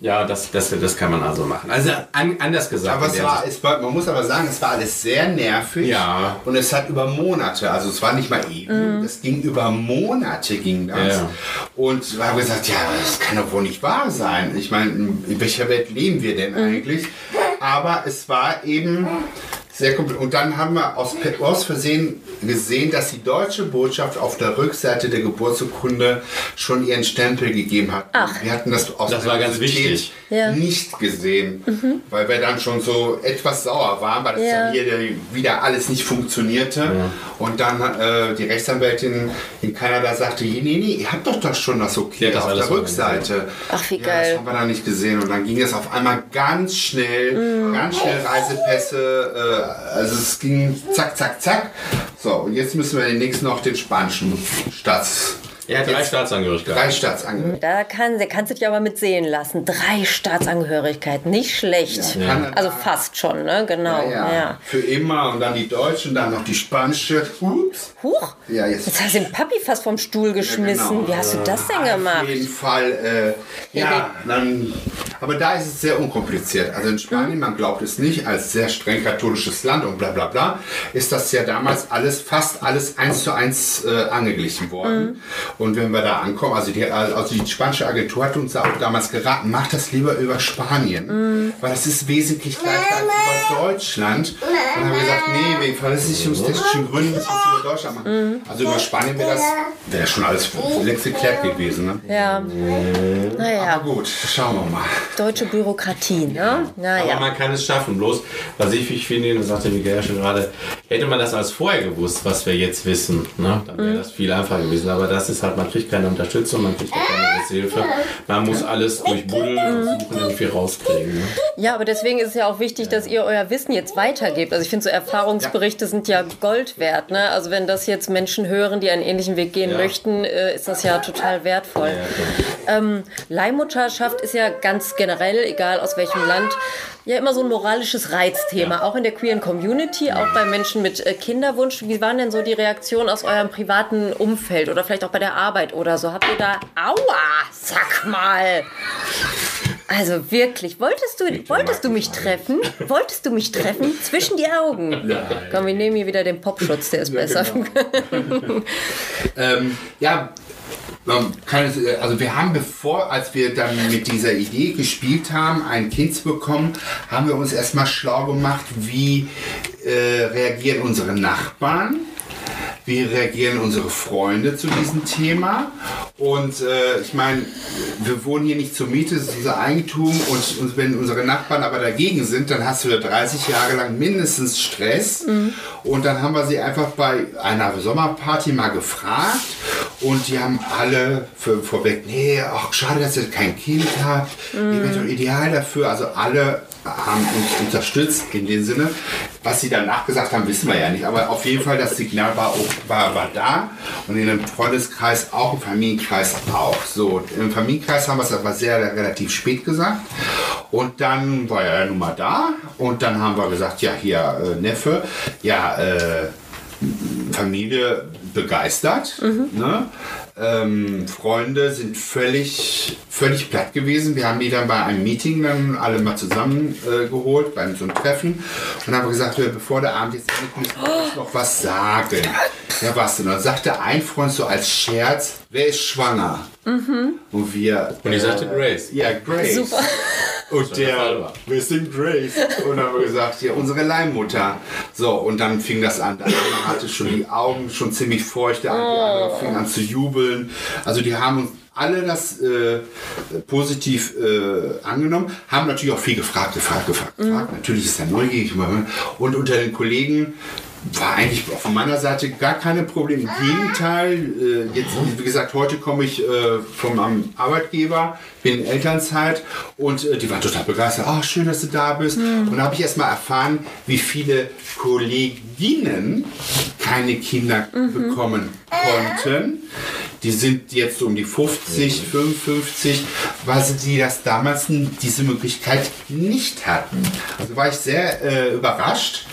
[0.00, 1.70] Ja, das, das, das kann man also machen.
[1.70, 2.96] Also an, anders gesagt.
[2.96, 5.88] Aber es war, es war, man muss aber sagen, es war alles sehr nervig.
[5.88, 6.40] Ja.
[6.44, 10.56] Und es hat über Monate, also es war nicht mal eben, es ging über Monate
[10.58, 10.93] ging das.
[10.96, 11.30] Ja.
[11.76, 14.56] Und wir haben gesagt, ja, das kann doch wohl nicht wahr sein.
[14.56, 17.06] Ich meine, in welcher Welt leben wir denn eigentlich?
[17.60, 19.06] Aber es war eben
[19.76, 20.22] sehr kompliziert.
[20.22, 25.08] Und dann haben wir aus, aus Versehen gesehen, dass die deutsche Botschaft auf der Rückseite
[25.08, 26.22] der Geburtsurkunde
[26.54, 28.06] schon ihren Stempel gegeben hat.
[28.12, 28.30] Ach.
[28.42, 30.12] Wir hatten das aus Das war ganz wichtig.
[30.30, 30.50] Ja.
[30.50, 31.62] nicht gesehen,
[32.10, 34.72] weil wir dann schon so etwas sauer waren, weil das Ja.
[34.72, 36.90] ja hier wieder alles nicht funktionierte.
[37.38, 39.30] Und dann äh, die Rechtsanwältin
[39.62, 42.70] in Kanada sagte, nee, nee, ihr habt doch doch schon das okay das auf der
[42.70, 43.48] Rückseite.
[43.70, 44.30] Ach, wie ja, geil.
[44.30, 45.20] Das haben wir dann nicht gesehen.
[45.22, 49.62] Und dann ging es auf einmal ganz schnell, ganz schnell Reisepässe.
[49.62, 51.70] Äh, also es ging zack, zack, zack.
[52.22, 54.36] So, und jetzt müssen wir den nächsten noch den spanischen
[54.72, 55.36] Staats...
[55.66, 56.82] Er hat drei Jetzt Staatsangehörigkeiten.
[56.82, 57.60] drei Staatsangehörigkeiten.
[57.60, 59.64] Da kann, da kannst du dich aber mit sehen lassen.
[59.64, 62.16] Drei Staatsangehörigkeiten, nicht schlecht.
[62.16, 62.26] Ja.
[62.26, 62.52] Kanada.
[62.56, 63.64] Also fast schon, ne?
[63.66, 64.08] Genau.
[64.10, 64.58] Ja, Ja.
[64.64, 67.26] Für immer und dann die deutsche und dann noch die spanische.
[67.40, 67.94] Ups.
[68.02, 68.86] Huch, Ja, jetzt.
[68.86, 70.88] jetzt hast du den Papi fast vom Stuhl geschmissen.
[71.06, 71.08] genau.
[71.08, 72.28] Wie hast du das denn Auf gemacht?
[72.28, 73.34] jeden Fall,
[73.72, 74.72] äh, ja, dann,
[75.20, 76.74] aber da ist es sehr unkompliziert.
[76.74, 80.26] Also in Spanien, man glaubt es nicht, als sehr streng katholisches Land und bla bla
[80.26, 80.58] bla,
[80.92, 85.22] ist das ja damals alles, fast alles eins zu eins äh, angeglichen worden.
[85.58, 89.10] Und wenn wir da ankommen, also die, also die spanische Agentur hat uns auch damals
[89.10, 93.04] geraten, macht das lieber über Spanien, weil das ist wesentlich leichter als
[93.50, 94.28] über Deutschland.
[94.40, 98.40] Und dann haben wir gesagt, nee, wegen versicherungstechnischen Gründen müssen wir es über Deutschland machen.
[98.48, 99.42] Also über Spanien wäre das,
[99.86, 100.48] wäre das schon alles
[100.82, 101.86] längst geklärt gewesen.
[101.86, 102.00] Ne?
[102.08, 102.40] Ja.
[103.38, 103.74] Naja.
[103.74, 104.84] Aber gut, schauen wir mal.
[105.16, 106.42] deutsche Bürokratie, ne?
[106.50, 107.20] Aber Naja.
[107.20, 107.96] man kann es schaffen.
[107.98, 108.22] Bloß,
[108.58, 110.50] was ich wichtig finde, das sagte Miguel ja schon gerade,
[110.88, 113.62] hätte man das als vorher gewusst, was wir jetzt wissen, ne?
[113.66, 114.88] dann wäre das viel einfacher gewesen.
[114.90, 117.84] Aber das ist halt, man kriegt keine Unterstützung, man kriegt keine Hilfe.
[118.26, 121.14] Man muss alles durch Buddeln versuchen, irgendwie rauskriegen.
[121.14, 121.22] Ne?
[121.56, 124.52] Ja, aber deswegen ist es ja auch wichtig, dass ihr euer Wissen jetzt weitergebt.
[124.52, 127.10] Also ich finde, so Erfahrungsberichte sind ja Gold wert.
[127.10, 127.28] Ne?
[127.30, 129.76] Also wenn das jetzt Menschen hören, die einen ähnlichen Weg gehen Ja.
[129.76, 131.92] möchten, äh, ist das ja total wertvoll.
[132.66, 136.50] Ähm, Leihmutterschaft ist ja ganz generell, egal aus welchem Land,
[137.04, 138.82] ja immer so ein moralisches Reizthema.
[138.82, 141.82] Auch in der queeren Community, auch bei Menschen mit äh, Kinderwunsch.
[141.82, 145.34] Wie waren denn so die Reaktionen aus eurem privaten Umfeld oder vielleicht auch bei der
[145.34, 146.12] Arbeit oder so?
[146.12, 146.94] Habt ihr da, aua,
[147.52, 148.64] sag mal.
[149.86, 152.60] Also wirklich, wolltest du, wolltest du mich treffen?
[152.86, 153.92] Wolltest du mich treffen?
[154.02, 155.14] Zwischen die Augen.
[155.52, 157.44] Komm, wir nehmen hier wieder den Popschutz, der ist besser.
[159.36, 160.32] Ähm, ja, man kann
[160.76, 165.90] es, äh, also wir haben bevor, als wir dann mit dieser Idee gespielt haben, ein
[165.90, 166.72] Kind zu bekommen,
[167.10, 169.28] haben wir uns erstmal schlau gemacht, wie
[169.84, 172.00] äh, reagieren unsere Nachbarn.
[172.86, 175.72] Wie reagieren unsere Freunde zu diesem Thema?
[176.18, 177.42] Und äh, ich meine,
[178.04, 180.10] wir wohnen hier nicht zur Miete, es ist unser Eigentum.
[180.28, 183.98] Und, und wenn unsere Nachbarn aber dagegen sind, dann hast du da 30 Jahre lang
[183.98, 185.24] mindestens Stress.
[185.82, 189.40] Und dann haben wir sie einfach bei einer Sommerparty mal gefragt.
[190.02, 194.30] Und die haben alle für, vorweg, nee, ach schade, dass ihr kein Kind habt.
[194.52, 195.88] Ihr wärt doch ideal dafür.
[195.88, 198.90] Also alle haben uns unterstützt in dem Sinne.
[199.42, 201.04] Was sie danach gesagt haben, wissen wir ja nicht.
[201.04, 203.70] Aber auf jeden Fall, das Signal war, auch- war, war da.
[204.06, 206.76] Und in dem Freundeskreis auch, im Familienkreis auch.
[206.84, 210.00] So, im Familienkreis haben wir es aber sehr relativ spät gesagt.
[210.70, 212.50] Und dann war er nun mal da.
[212.78, 215.02] Und dann haben wir gesagt, ja, hier, äh, Neffe,
[215.42, 216.28] ja, äh,
[217.32, 219.20] Familie begeistert.
[219.52, 219.86] Ne?
[220.36, 224.16] Ähm, Freunde sind völlig, völlig platt gewesen.
[224.16, 227.84] Wir haben die dann bei einem Meeting dann alle mal zusammen äh, geholt, bei so
[227.84, 228.42] einem Treffen.
[228.84, 232.22] Und haben gesagt, wir, bevor der Abend jetzt endet, müssen wir euch noch was sagen.
[232.80, 233.26] Ja, was denn?
[233.26, 236.48] Und dann sagte ein Freund so als Scherz, wer ist schwanger?
[237.30, 237.96] Und wir...
[238.02, 238.88] Und ich sagte Grace.
[238.92, 239.54] Ja, Grace.
[239.54, 239.84] Super.
[240.50, 242.34] Und der wir sind Grace.
[242.64, 244.60] Und dann haben wir gesagt, ja, unsere Leihmutter.
[244.92, 246.18] So, und dann fing das an.
[246.18, 249.66] Der eine hatte schon die Augen schon ziemlich feucht, der andere, die andere fing an
[249.66, 250.50] zu jubeln.
[250.84, 252.80] Also die haben uns alle das äh,
[253.46, 257.52] positiv äh, angenommen, haben natürlich auch viel gefragt, gefragt, gefragt, gefragt.
[257.52, 258.52] Natürlich ist er neugierig.
[259.18, 260.34] Und unter den Kollegen
[260.92, 263.22] war eigentlich von meiner Seite gar keine Probleme.
[263.22, 268.66] Im Gegenteil, äh, jetzt, wie gesagt, heute komme ich äh, vom am Arbeitgeber, bin in
[268.66, 269.42] Elternzeit
[269.76, 271.06] und äh, die waren total begeistert.
[271.06, 272.18] Ah, schön, dass du da bist.
[272.18, 276.24] Und da habe ich erst mal erfahren, wie viele Kolleginnen
[276.78, 279.62] keine Kinder bekommen konnten.
[280.22, 283.04] Die sind jetzt um die 50, 55,
[283.44, 287.02] weil sie das damals diese Möglichkeit nicht hatten.
[287.38, 289.26] Also war ich sehr äh, überrascht.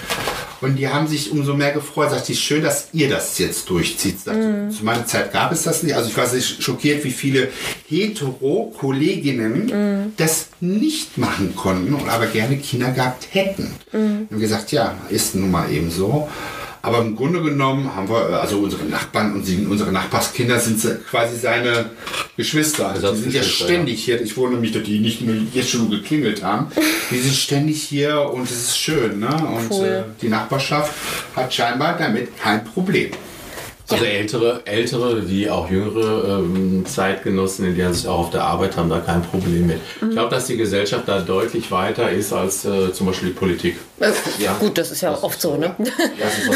[0.62, 2.12] Und die haben sich umso mehr gefreut.
[2.12, 4.20] Sagt die, schön, dass ihr das jetzt durchzieht.
[4.22, 5.96] Sagte, Zu meiner Zeit gab es das nicht.
[5.96, 7.50] Also ich war sehr schockiert, wie viele
[7.90, 13.72] Hetero-Kolleginnen das nicht machen konnten und aber gerne Kinder gehabt hätten.
[13.92, 16.30] Und haben gesagt, ja, ist nun mal eben so.
[16.84, 21.38] Aber im Grunde genommen haben wir, also unsere Nachbarn und sie, unsere Nachbarskinder sind quasi
[21.38, 21.92] seine
[22.38, 22.90] Geschwister.
[22.90, 24.20] Also die sind ja ständig hier.
[24.22, 26.68] Ich wundere mich, dass die nicht nur jetzt schon geklingelt haben.
[27.12, 29.20] Die sind ständig hier und es ist schön.
[29.20, 29.28] Ne?
[29.28, 29.86] Und Cool.
[29.86, 30.92] äh, die Nachbarschaft
[31.36, 33.12] hat scheinbar damit kein Problem.
[33.94, 38.78] Also ältere, ältere wie auch jüngere ähm, Zeitgenossen, in der sich auch auf der Arbeit
[38.78, 39.80] haben, da kein Problem mit.
[40.02, 43.78] Ich glaube, dass die Gesellschaft da deutlich weiter ist als äh, zum Beispiel die Politik.
[44.00, 44.12] Äh,
[44.60, 45.76] Gut, das ist ja oft so, ne?
[45.78, 46.50] Das ist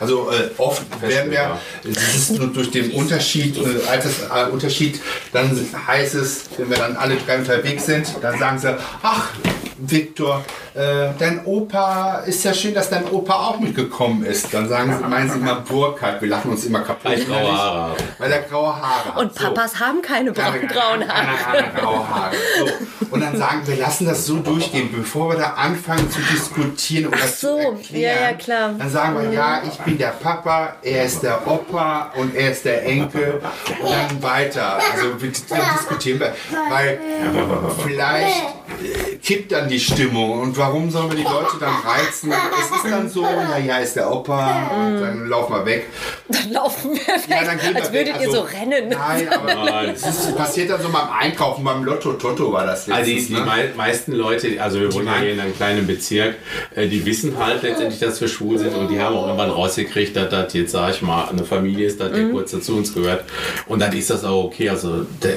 [0.00, 1.60] also, Also äh, oft werden wir, ja.
[1.84, 5.00] das ist nur durch den Unterschied, äh, Altersunterschied,
[5.32, 9.30] dann heißt es, wenn wir dann alle drei unterwegs sind, dann sagen sie, ach,
[9.78, 14.52] Viktor, äh, dein Opa, ist ja schön, dass dein Opa auch mitgekommen ist.
[14.52, 17.04] Dann sagen sie, meinen sie immer Burkhardt, wir lachen uns immer kaputt.
[17.04, 17.96] Weil ich graue Haare habe.
[18.18, 19.16] Weil er graue Haare hat.
[19.20, 21.64] Und Papas haben keine braun, Ja, grauen Haare.
[21.76, 22.34] Graue Haare.
[22.58, 23.06] So.
[23.10, 27.18] Und dann sagen wir, lassen das so durchgehen, bevor wir da anfangen zu diskutieren oder
[27.26, 28.00] so, zu erklären.
[28.02, 28.74] ja, ja, klar.
[28.78, 32.64] Dann sagen wir, ja, ich bin der Papa, er ist der Opa und er ist
[32.64, 33.40] der Enkel.
[33.82, 34.78] Und dann weiter.
[34.92, 36.34] Also wir diskutieren wir.
[36.70, 36.98] Weil
[37.84, 38.44] vielleicht
[38.82, 40.40] äh, kippt dann die Stimmung.
[40.40, 42.32] Und warum sollen wir die Leute dann reizen?
[42.32, 45.86] Es ist dann so, ja, ja, ist der Opa, und dann laufen wir weg.
[46.28, 48.06] Dann laufen wir weg, Ja, dann gehen als wir weg.
[48.08, 48.88] würdet ihr Also, so rennen.
[48.88, 49.90] Nein, aber Nein.
[49.94, 53.26] es ist, passiert dann so beim Einkaufen, beim Lotto Toto war das Also die, letztens,
[53.28, 53.40] die ne?
[53.44, 56.36] mei meisten Leute, also wir wohnen ja hier in einem kleinen Bezirk,
[56.74, 60.16] äh, die wissen halt letztendlich, dass wir schwul sind und die haben auch irgendwann rausgekriegt,
[60.16, 63.24] dass das jetzt, sag ich mal, eine Familie ist, dass der kurz dazu uns gehört.
[63.66, 64.68] Und dann ist das auch okay.
[64.68, 65.34] Also der,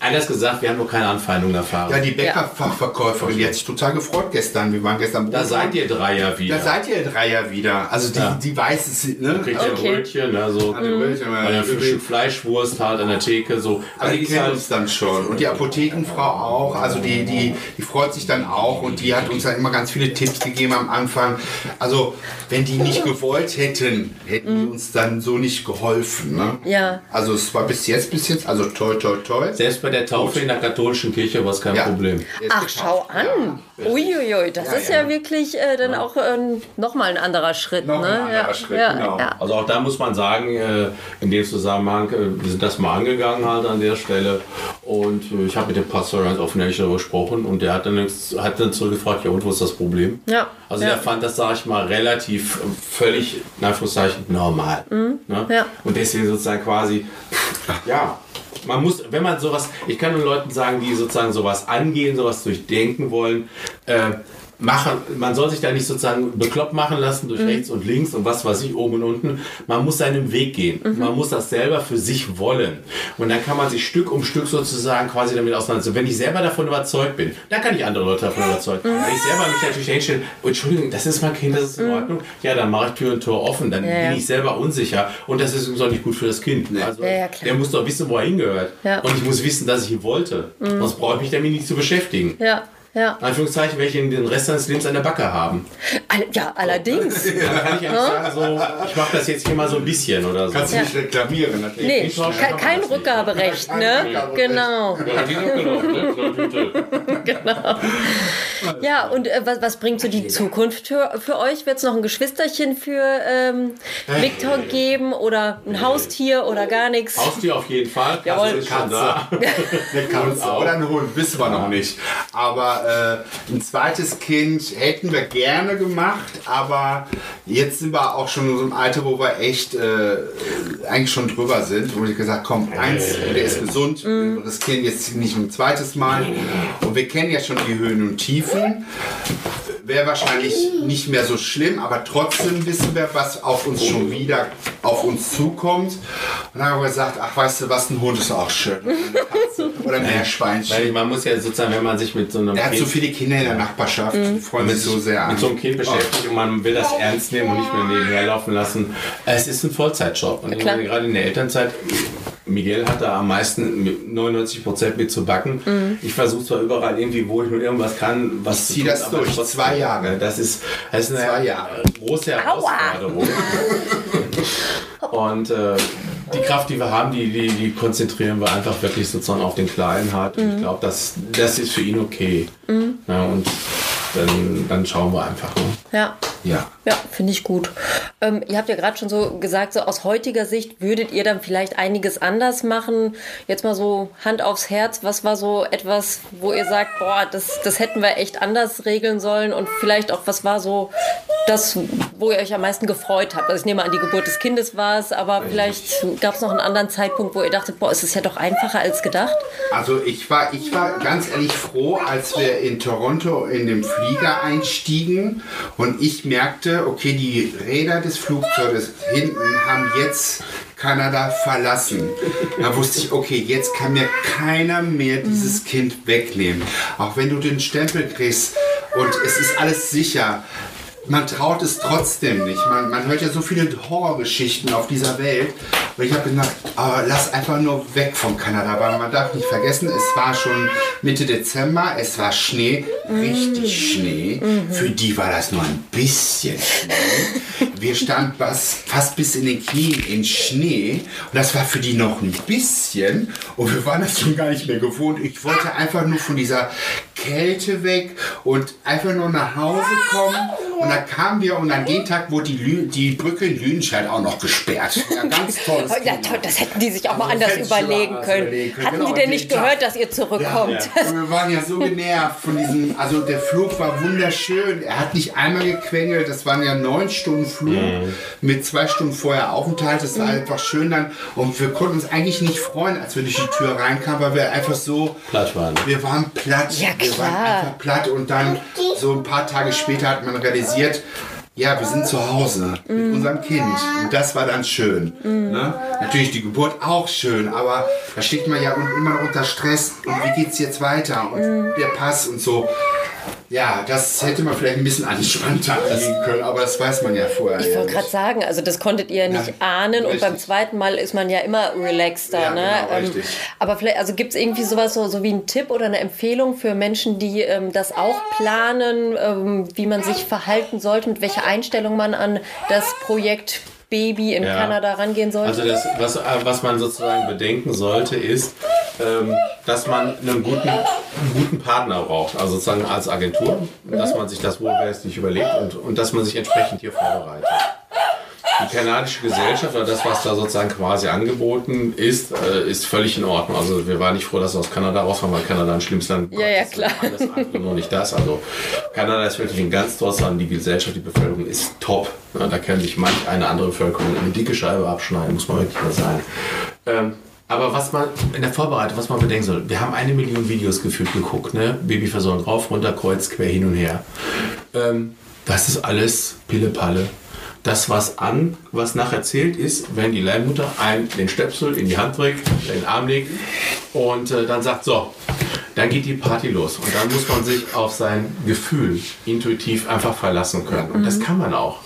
[0.00, 1.90] anders gesagt, wir haben noch keine Anfeindung erfahren.
[1.90, 4.72] Ja, die Bäckerfachverkäuferin, die sich total gefreut gestern.
[4.72, 6.56] Wir waren gestern da seid ihr drei ja wieder.
[6.56, 7.90] Da seid ihr drei ja wieder.
[7.92, 8.38] Also die, Ja.
[8.42, 9.40] die weiß es, ne?
[9.42, 9.96] Kriegt ihr Okay.
[9.96, 11.78] Brötchen, ne, so Also, Brötchen, bei der übel.
[11.78, 13.82] frischen Fleischwurst halt an der Theke, so.
[13.98, 15.26] Aber die ist kennen halt- uns dann schon.
[15.26, 16.76] Und die Apothekenfrau auch.
[16.76, 18.82] Also die, die, die freut sich dann auch.
[18.82, 21.36] Und die hat uns dann immer ganz viele Tipps gegeben am Anfang.
[21.78, 22.14] Also
[22.48, 26.36] wenn die nicht gewollt hätten, hätten die uns dann so nicht geholfen.
[26.36, 26.58] Ne?
[26.64, 27.00] Ja.
[27.12, 29.52] Also es war bis jetzt, bis jetzt, also toi, toi, toi.
[29.52, 31.84] Selbst bei der Taufe in der katholischen Kirche war es kein Ja.
[31.84, 32.24] Problem.
[32.40, 33.45] Jetzt Ach, schau an.
[33.78, 35.08] Uiuiui, das Ja, ist ja, ja.
[35.08, 37.86] wirklich äh, dann auch ähm, nochmal ein anderer Schritt.
[37.86, 38.06] Noch ne?
[38.06, 39.18] ein anderer ja, Schritt, ja, genau.
[39.18, 39.36] Ja.
[39.38, 40.88] Also auch da muss man sagen, äh,
[41.20, 44.40] in dem Zusammenhang, äh, wir sind das mal angegangen halt an der Stelle
[44.82, 47.86] und äh, ich habe mit dem Pastor ganz offen ehrlich darüber gesprochen und der hat
[47.86, 48.06] dann,
[48.38, 50.20] hat dann zurückgefragt, ja und wo ist das Problem?
[50.26, 50.90] Ja, Also ja.
[50.90, 54.84] der fand das, sage ich mal, relativ äh, völlig, in Anführungszeichen, normal.
[54.90, 55.18] Ne?
[55.28, 55.52] Mhm.
[55.52, 55.66] ja.
[55.84, 57.06] Und deswegen sozusagen quasi,
[57.84, 58.18] ja,
[58.66, 62.42] man muss, wenn man sowas, ich kann nur Leuten sagen, die sozusagen sowas angehen, sowas
[62.44, 63.48] durchdenken wollen,
[63.86, 64.12] äh,
[64.58, 68.24] machen, man soll sich da nicht sozusagen bekloppt machen lassen durch rechts und links und
[68.24, 69.40] was weiß ich, oben und unten.
[69.66, 70.80] Man muss seinen Weg gehen.
[70.98, 72.78] Man muss das selber für sich wollen.
[73.18, 75.94] Und dann kann man sich Stück um Stück sozusagen quasi damit auseinandersetzen.
[75.94, 78.80] Wenn ich selber davon überzeugt bin, dann kann ich andere Leute davon überzeugen.
[78.84, 82.20] Wenn ich selber mich natürlich hinstelle, Entschuldigung, das ist mein Kind, das ist in Ordnung,
[82.42, 84.08] ja, dann mache ich Tür und Tor offen, dann Ja, ja.
[84.10, 86.68] bin ich selber unsicher und das ist übrigens auch nicht gut für das Kind.
[86.82, 88.72] Also, Ja, der muss doch wissen, wo er hingehört.
[88.84, 89.00] Ja.
[89.00, 90.50] Und ich muss wissen, dass ich ihn wollte.
[90.60, 92.36] Sonst brauche ich mich damit nicht zu beschäftigen.
[92.38, 92.62] ja,
[92.96, 93.16] ja.
[93.20, 95.66] In Anführungszeichen, welche den Rest seines Lebens an der Backe haben.
[96.08, 97.24] All, ja, allerdings.
[97.24, 99.84] Dann kann ich ja nicht sagen, so, ich mache das jetzt hier mal so ein
[99.84, 100.54] bisschen oder so.
[100.54, 101.60] Kannst du nicht reklamieren.
[101.60, 101.86] natürlich.
[101.86, 104.04] Nee, Ich kein Rückgaberecht, ne?
[104.06, 104.34] Rückgaberecht.
[104.36, 104.96] Genau.
[104.98, 106.14] Ja, gelaufen, ne?
[106.26, 107.76] Eine Tüte.
[108.80, 111.66] Ja, und äh, was, was bringt so die Zukunft für, für euch?
[111.66, 113.74] Wird es noch ein Geschwisterchen für ähm,
[114.06, 117.16] Viktor geben oder ein Haustier oder gar nichts?
[117.18, 118.16] Haustier auf jeden Fall.
[118.24, 118.62] Katze Jawohl.
[118.62, 119.28] schon da.
[119.30, 120.62] Eine Katze auch.
[120.62, 121.98] oder ein Hund, wissen wir noch nicht.
[122.32, 127.06] Aber äh, ein zweites Kind hätten wir gerne gemacht, aber
[127.44, 130.16] jetzt sind wir auch schon in so einem Alter, wo wir echt äh,
[130.88, 131.98] eigentlich schon drüber sind.
[131.98, 134.04] Wo ich gesagt komm, eins, der ist gesund,
[134.44, 136.26] das Kind jetzt nicht ein zweites Mal.
[136.80, 138.86] Und wir kennen ja schon die Höhen und Tiefen.
[139.84, 144.48] Wäre wahrscheinlich nicht mehr so schlimm, aber trotzdem wissen wir, was auf uns schon wieder
[144.82, 145.92] auf uns zukommt.
[145.92, 148.80] Und dann haben wir gesagt, ach weißt du was, ein Hund ist auch schön.
[149.84, 150.76] Oder ein Meerschweinchen.
[150.76, 152.88] Weil man muss ja sozusagen, wenn man sich mit so einem Er hat so Kind,
[152.88, 155.30] viele Kinder in der Nachbarschaft, die freuen sich so sehr an.
[155.32, 158.26] mit so einem Kind beschäftigt und man will das ernst nehmen und nicht mehr nebenher
[158.26, 158.94] laufen lassen.
[159.24, 160.44] Es ist ein Vollzeitjob.
[160.44, 161.70] Und meine, gerade in der Elternzeit,
[162.48, 165.60] Miguel hat da am meisten mit 99 Prozent mit zu backen.
[165.64, 165.98] Mhm.
[166.02, 168.88] Ich versuche zwar überall irgendwie, wo ich nur irgendwas kann, was Ich zu zieh tun,
[168.90, 169.34] das aber durch.
[169.34, 170.16] trotzdem- Zwei Jahre.
[170.18, 171.82] Das ist, das ist eine Zwei Jahre.
[171.98, 173.26] große Herausforderung.
[175.10, 175.76] Und äh,
[176.32, 179.66] die Kraft, die wir haben, die, die, die konzentrieren wir einfach wirklich sozusagen auf den
[179.66, 180.36] Kleinen halt.
[180.36, 180.42] Mhm.
[180.42, 182.48] Und ich glaube, das, das ist für ihn okay.
[183.06, 183.46] Ja, und
[184.14, 185.54] dann, dann schauen wir einfach.
[185.56, 185.62] Ne?
[185.92, 186.16] Ja.
[186.44, 186.66] Ja.
[186.84, 187.70] Ja, finde ich gut.
[188.20, 191.40] Ähm, ihr habt ja gerade schon so gesagt, so aus heutiger Sicht würdet ihr dann
[191.40, 193.16] vielleicht einiges anders machen.
[193.48, 197.60] Jetzt mal so Hand aufs Herz, was war so etwas, wo ihr sagt, boah, das,
[197.64, 200.90] das hätten wir echt anders regeln sollen und vielleicht auch, was war so
[201.48, 201.76] das,
[202.18, 203.50] wo ihr euch am meisten gefreut habt?
[203.50, 206.50] Also ich nehme an, die Geburt des Kindes war es, aber vielleicht gab es noch
[206.50, 209.36] einen anderen Zeitpunkt, wo ihr dachtet, boah, es ist ja doch einfacher als gedacht.
[209.72, 214.05] Also ich war, ich war ganz ehrlich froh, als wir in Toronto in den Flieger
[214.42, 215.42] einstiegen
[215.76, 220.42] und ich merkte, okay, die Räder des Flugzeuges hinten haben jetzt
[220.76, 222.08] Kanada verlassen.
[222.60, 226.62] Da wusste ich, okay, jetzt kann mir keiner mehr dieses Kind wegnehmen.
[226.98, 228.54] Auch wenn du den Stempel kriegst
[228.96, 230.44] und es ist alles sicher.
[231.08, 232.60] Man traut es trotzdem nicht.
[232.68, 235.54] Man, man hört ja so viele Horrorgeschichten auf dieser Welt.
[235.96, 238.74] Und ich habe gedacht, aber lass einfach nur weg von Kanada.
[238.74, 240.68] Aber man darf nicht vergessen, es war schon
[241.00, 244.40] Mitte Dezember, es war Schnee, richtig Schnee.
[244.70, 247.70] Für die war das nur ein bisschen Schnee.
[247.78, 251.00] Wir standen fast bis in den Knien in Schnee.
[251.32, 253.32] Und das war für die noch ein bisschen.
[253.56, 255.18] Und wir waren das schon gar nicht mehr gewohnt.
[255.24, 256.70] Ich wollte einfach nur von dieser
[257.14, 258.10] Kälte weg
[258.44, 260.36] und einfach nur nach Hause kommen
[260.80, 264.08] Und dann kamen wir und an dem Tag wurde die, Lü die Brücke in Lüdenscheid
[264.08, 265.02] auch noch gesperrt.
[265.14, 265.56] Ja, ganz
[265.88, 266.28] tolles Ja, Thema.
[266.28, 268.42] toll, das hätten die sich auch mal Also, anders überlegen können.
[268.46, 268.86] überlegen können.
[268.86, 269.62] Hatten Genau, die denn nicht Tag.
[269.62, 270.88] gehört, dass ihr zurückkommt?
[271.08, 274.82] Und wir waren ja so genervt von diesem, also der Flug war wunderschön.
[274.82, 276.28] Er hat nicht einmal gequengelt.
[276.28, 277.76] Das waren ja neun Stunden Flug
[278.40, 280.02] mit zwei Stunden vorher Aufenthalt.
[280.02, 281.12] Das war einfach schön dann.
[281.34, 284.52] Und wir konnten uns eigentlich nicht freuen, als wir durch die Tür reinkamen, weil wir
[284.52, 285.74] einfach so Platt waren.
[285.86, 286.72] Wir waren platt.
[286.78, 287.56] Ja, Wir waren klar.
[287.58, 288.08] einfach platt.
[288.08, 288.58] Und dann
[288.98, 291.02] so ein paar Tage später hat man realisiert,
[291.58, 293.64] ja, wir sind zu Hause mit unserem Kind.
[294.02, 295.14] Und das war dann schön.
[295.24, 295.74] Ne?
[296.02, 299.94] Natürlich die Geburt auch schön, aber da steht man ja immer noch unter Stress.
[300.04, 301.32] Und wie geht's jetzt weiter?
[301.32, 302.68] Und der Pass und so.
[303.48, 307.26] Ja, das hätte man vielleicht ein bisschen entspannter angehen können, aber das weiß man ja
[307.26, 307.60] vorher.
[307.60, 308.10] Ich ja wollte gerade nicht.
[308.12, 310.46] sagen, also das konntet ihr nicht Ja, ahnen und beim richtig.
[310.46, 312.40] zweiten Mal ist man ja immer relaxter.
[312.40, 312.70] Ja, ne?
[312.88, 313.24] genau, Ähm, richtig.
[313.58, 316.56] aber vielleicht, also gibt es irgendwie sowas so, so wie einen Tipp oder eine Empfehlung
[316.56, 321.44] für Menschen, die ähm, das auch planen, ähm, wie man sich verhalten sollte, mit welcher
[321.44, 324.56] Einstellung man an das Projekt Baby in Ja.
[324.56, 325.48] Kanada rangehen sollte?
[325.48, 328.54] Also das, was, äh, was man sozusagen bedenken sollte, ist,
[329.00, 329.34] ähm,
[329.64, 334.40] dass man einen guten, einen guten Partner braucht, also sozusagen als Agentur, dass man sich
[334.40, 337.46] das wohlweislich überlegt und, und dass man sich entsprechend hier vorbereitet.
[338.62, 343.24] Die kanadische Gesellschaft oder das, was da sozusagen quasi angeboten ist, äh, ist völlig in
[343.24, 343.58] Ordnung.
[343.58, 346.32] Also wir waren nicht froh, dass wir aus Kanada rausfahren, weil Kanada ein schlimmes Land
[346.32, 346.72] Ja, ja, ist.
[346.72, 346.90] klar.
[347.02, 348.14] Alles andere, nur nicht das.
[348.14, 348.40] Also
[348.94, 350.40] Kanada ist wirklich ein ganz tolles Land.
[350.40, 352.10] Die Gesellschaft, die Bevölkerung ist top.
[352.38, 355.82] Ja, da kann sich manch eine andere Bevölkerung eine dicke Scheibe abschneiden, muss man wirklich
[355.82, 356.20] mal sagen.
[356.86, 357.12] Ähm,
[357.48, 358.04] aber was man
[358.34, 361.78] in der Vorbereitung, was man bedenken soll, wir haben eine Million Videos gefühlt geguckt, ne?
[361.82, 364.04] Babyversorgung rauf, runter, kreuz, quer, hin und her.
[364.74, 367.08] Ähm, das ist alles Pille-Palle.
[367.66, 371.98] Das, was an, was nachher zählt, ist, wenn die Leihmutter einen den Stöpsel in die
[371.98, 373.28] Hand drückt, in den Arm legt
[373.92, 375.12] und äh, dann sagt, so,
[375.76, 376.78] dann geht die Party los.
[376.78, 380.90] Und dann muss man sich auf sein Gefühl intuitiv einfach verlassen können.
[380.90, 381.80] Und das kann man auch.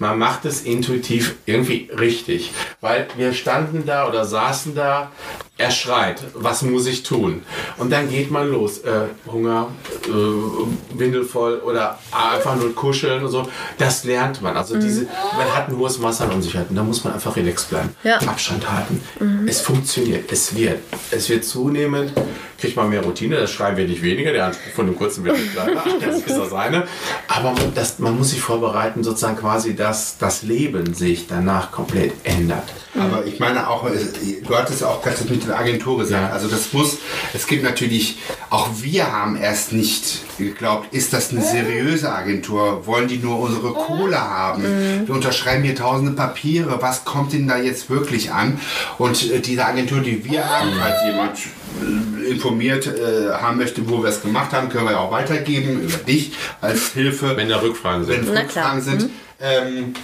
[0.00, 2.52] Man macht es intuitiv irgendwie richtig.
[2.80, 5.12] Weil wir standen da oder saßen da,
[5.58, 7.42] er schreit, was muss ich tun?
[7.78, 8.78] Und dann geht man los.
[8.80, 9.68] Äh, Hunger,
[10.06, 13.48] äh, Windel voll oder einfach nur kuscheln und so.
[13.78, 14.56] Das lernt man.
[14.56, 16.68] Also diese, man hat ein hohes Maß an Unsicherheit.
[16.68, 17.94] Und da muss man einfach relaxed bleiben.
[18.04, 18.18] Ja.
[18.18, 19.00] Abstand halten.
[19.46, 20.30] Es funktioniert.
[20.30, 20.80] Es wird.
[21.10, 22.12] Es wird zunehmend,
[22.58, 23.35] kriegt man mehr Routine.
[23.40, 24.32] Das Schreiben wird nicht weniger.
[24.32, 25.82] Der Anspruch von dem kurzen wird nicht kleiner.
[26.06, 26.86] Das ist das eine.
[27.28, 32.12] Aber man, das, man muss sich vorbereiten, sozusagen quasi, dass das Leben sich danach komplett
[32.24, 32.64] ändert.
[32.98, 36.28] Aber ich meine auch, du hattest ja auch gerade das mit der Agentur gesagt.
[36.28, 36.32] Ja.
[36.32, 36.98] Also das muss,
[37.34, 38.18] es gibt natürlich,
[38.50, 42.86] auch wir haben erst nicht geglaubt, ist das eine seriöse Agentur?
[42.86, 44.62] Wollen die nur unsere Kohle haben?
[45.06, 46.80] Wir unterschreiben hier tausende Papiere.
[46.80, 48.60] Was kommt denn da jetzt wirklich an?
[48.98, 54.02] Und äh, diese Agentur, die wir haben, falls jemand äh, informiert äh, haben möchte, wo
[54.02, 57.60] wir es gemacht haben, können wir ja auch weitergeben über dich als Hilfe Wenn da
[57.60, 58.28] Rückfragen sind.
[58.28, 59.10] wenn Rückfragen sind.
[59.40, 59.94] Ähm,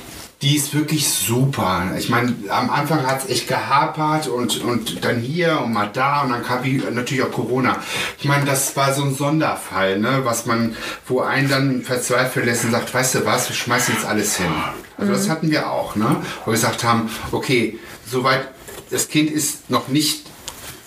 [0.42, 1.92] die ist wirklich super.
[1.96, 6.22] Ich meine, am Anfang hat es echt gehapert und, und dann hier und mal da
[6.22, 6.62] und dann kam
[6.92, 7.76] natürlich auch Corona.
[8.18, 10.74] Ich meine, das war so ein Sonderfall, ne, was man,
[11.06, 14.52] wo einen dann verzweifelt lässt und sagt, weißt du was, wir schmeißen jetzt alles hin.
[14.98, 18.48] Also das hatten wir auch, ne, wo wir gesagt haben, okay, soweit,
[18.90, 20.21] das Kind ist noch nicht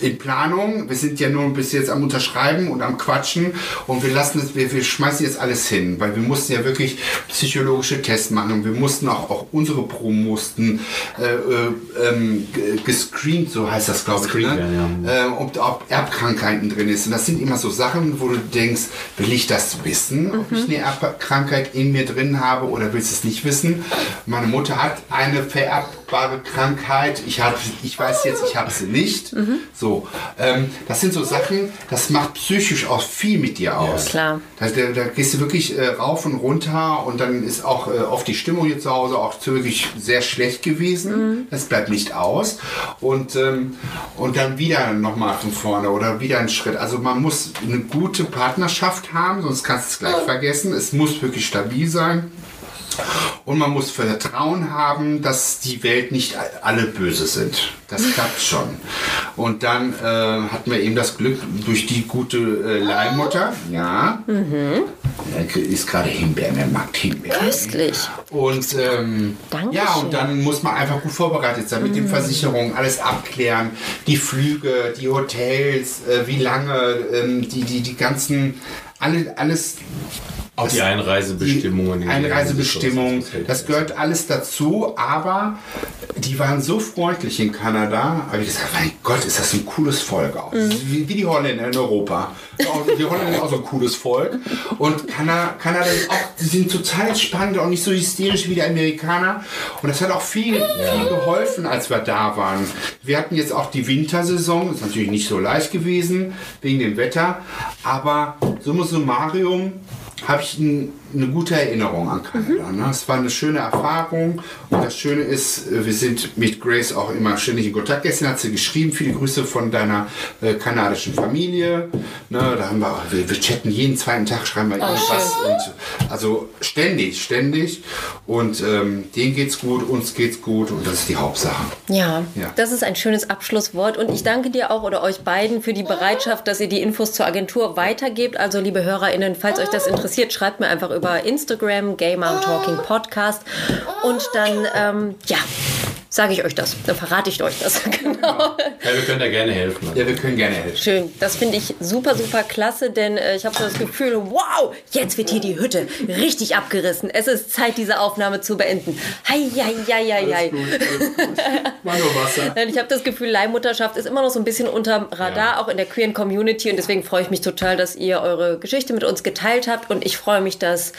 [0.00, 0.88] in Planung.
[0.88, 3.52] Wir sind ja nur bis jetzt am Unterschreiben und am Quatschen
[3.86, 6.98] und wir lassen es, wir, wir schmeißen jetzt alles hin, weil wir mussten ja wirklich
[7.28, 10.80] psychologische Tests machen und wir mussten auch, auch unsere Proben mussten
[11.18, 12.46] äh, äh, ähm,
[12.84, 14.56] gescreent, so heißt das glaube ich, ne?
[14.56, 17.06] werden, äh, ob, ob Erbkrankheiten drin ist.
[17.06, 18.82] Und das sind immer so Sachen, wo du denkst,
[19.16, 23.14] will ich das wissen, ob ich eine Erbkrankheit in mir drin habe oder willst du
[23.14, 23.84] es nicht wissen?
[24.26, 25.42] Meine Mutter hat eine
[26.06, 27.22] vererbbare Krankheit.
[27.26, 29.34] Ich, hab, ich weiß jetzt, ich habe sie nicht.
[29.74, 34.06] So, ähm, das sind so Sachen, das macht psychisch auch viel mit dir aus.
[34.06, 34.40] klar.
[34.58, 37.98] Da, da, da gehst du wirklich äh, rauf und runter und dann ist auch äh,
[37.98, 41.46] oft die Stimmung hier zu Hause auch wirklich sehr schlecht gewesen.
[41.50, 42.58] Das bleibt nicht aus.
[43.00, 43.76] Und, ähm,
[44.16, 46.76] und dann wieder nochmal von vorne oder wieder einen Schritt.
[46.76, 50.72] Also man muss eine gute Partnerschaft haben, sonst kannst du es gleich vergessen.
[50.72, 52.30] Es muss wirklich stabil sein.
[53.46, 57.72] Und man muss Vertrauen haben, dass die Welt nicht alle böse sind.
[57.86, 58.68] Das klappt schon.
[59.36, 63.52] Und dann äh, hatten wir eben das Glück durch die gute äh, Leihmutter.
[63.70, 64.24] Ja.
[64.26, 67.38] Er ist gerade Himbeeren, er mag Himbeeren.
[67.38, 67.96] Köstlich.
[68.30, 69.36] Und ähm,
[69.70, 73.70] ja, und dann muss man einfach gut vorbereitet sein mit den Versicherungen, alles abklären,
[74.08, 76.74] die Flüge, die Hotels, äh, wie lange,
[77.12, 78.60] ähm, die, die, die ganzen,
[78.98, 79.76] alle, alles
[80.56, 82.00] Auch die Einreisebestimmungen.
[82.00, 85.58] Die Einreisebestimmungen, das gehört alles dazu, aber
[86.16, 90.00] die waren so freundlich in Kanada, habe ich gesagt, mein Gott, ist das ein cooles
[90.00, 90.52] Volk auch.
[90.52, 90.72] Mhm.
[90.86, 92.32] Wie, wie die Holländer in Europa.
[92.58, 92.64] Die
[93.04, 94.38] Holländer sind auch so ein cooles Volk.
[94.78, 98.62] Und Kanada, Kanada ist auch, die sind total spannend und nicht so hysterisch wie die
[98.62, 99.44] Amerikaner.
[99.82, 102.66] Und das hat auch viel, viel geholfen, als wir da waren.
[103.02, 106.32] Wir hatten jetzt auch die Wintersaison, ist natürlich nicht so leicht gewesen,
[106.62, 107.40] wegen dem Wetter.
[107.82, 109.74] Aber summa summarum
[110.24, 112.70] habe ich ein, eine gute Erinnerung an Kanada.
[112.72, 112.88] Ne?
[112.90, 117.10] Es war eine schöne Erfahrung und das Schöne ist, äh, wir sind mit Grace auch
[117.10, 118.02] immer ständig in Kontakt.
[118.02, 120.06] Gestern hat sie geschrieben, viele Grüße von deiner
[120.42, 121.88] äh, kanadischen Familie.
[122.28, 122.56] Ne?
[122.58, 125.32] Da haben wir, wir, wir chatten jeden zweiten Tag, schreiben wir irgendwas.
[125.44, 127.82] Und, also ständig, ständig.
[128.26, 131.62] Und ähm, denen geht's gut, uns geht's gut und das ist die Hauptsache.
[131.88, 132.52] Ja, Ja.
[132.56, 135.82] das ist ein schönes Abschlusswort und ich danke dir auch oder euch beiden für die
[135.84, 138.36] Bereitschaft, dass ihr die Infos zur Agentur weitergebt.
[138.38, 143.42] Also liebe HörerInnen, falls euch das interessiert, schreibt mir einfach über Instagram Gamer Talking Podcast.
[144.02, 145.38] Und dann, ähm, ja,
[146.16, 147.82] sage ich euch das, dann verrate ich euch das.
[148.02, 148.56] genau.
[148.82, 149.92] Ja, wir können da gerne helfen.
[149.94, 150.76] Ja, wir können gerne helfen.
[150.78, 154.74] Schön, das finde ich super, super klasse, denn äh, ich habe so das Gefühl, wow,
[154.92, 157.10] jetzt wird hier die Hütte richtig abgerissen.
[157.10, 158.98] Es ist Zeit, diese Aufnahme zu beenden.
[159.28, 160.50] Hei, hei, hei, hei, hei.
[161.82, 162.54] Mal nur Wasser.
[162.66, 165.60] Ich habe das Gefühl, Leihmutterschaft ist immer noch so ein bisschen unterm Radar, Ja.
[165.60, 166.70] auch in der queeren Community.
[166.70, 169.90] Und deswegen freue ich mich total, dass ihr eure Geschichte mit uns geteilt habt.
[169.90, 170.92] Und ich freue mich, dass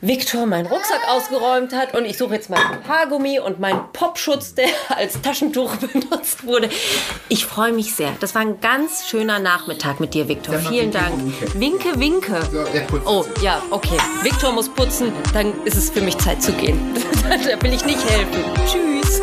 [0.00, 1.94] Viktor meinen Rucksack ausgeräumt hat.
[1.94, 3.80] Und ich suche jetzt meinen Haargummi und meinen
[4.22, 6.68] Popschutz, der als Taschentuch benutzt wurde.
[7.28, 8.12] Ich freue mich sehr.
[8.20, 10.58] Das war ein ganz schöner Nachmittag mit dir, Viktor.
[10.58, 11.12] Vielen Dank.
[11.54, 11.98] winke.
[11.98, 12.40] Winke,
[13.04, 13.98] Oh, ja, okay.
[14.22, 16.94] Viktor muss putzen, dann ist es für mich Zeit zu gehen.
[17.24, 18.44] da will ich nicht helfen.
[18.66, 19.22] Tschüss.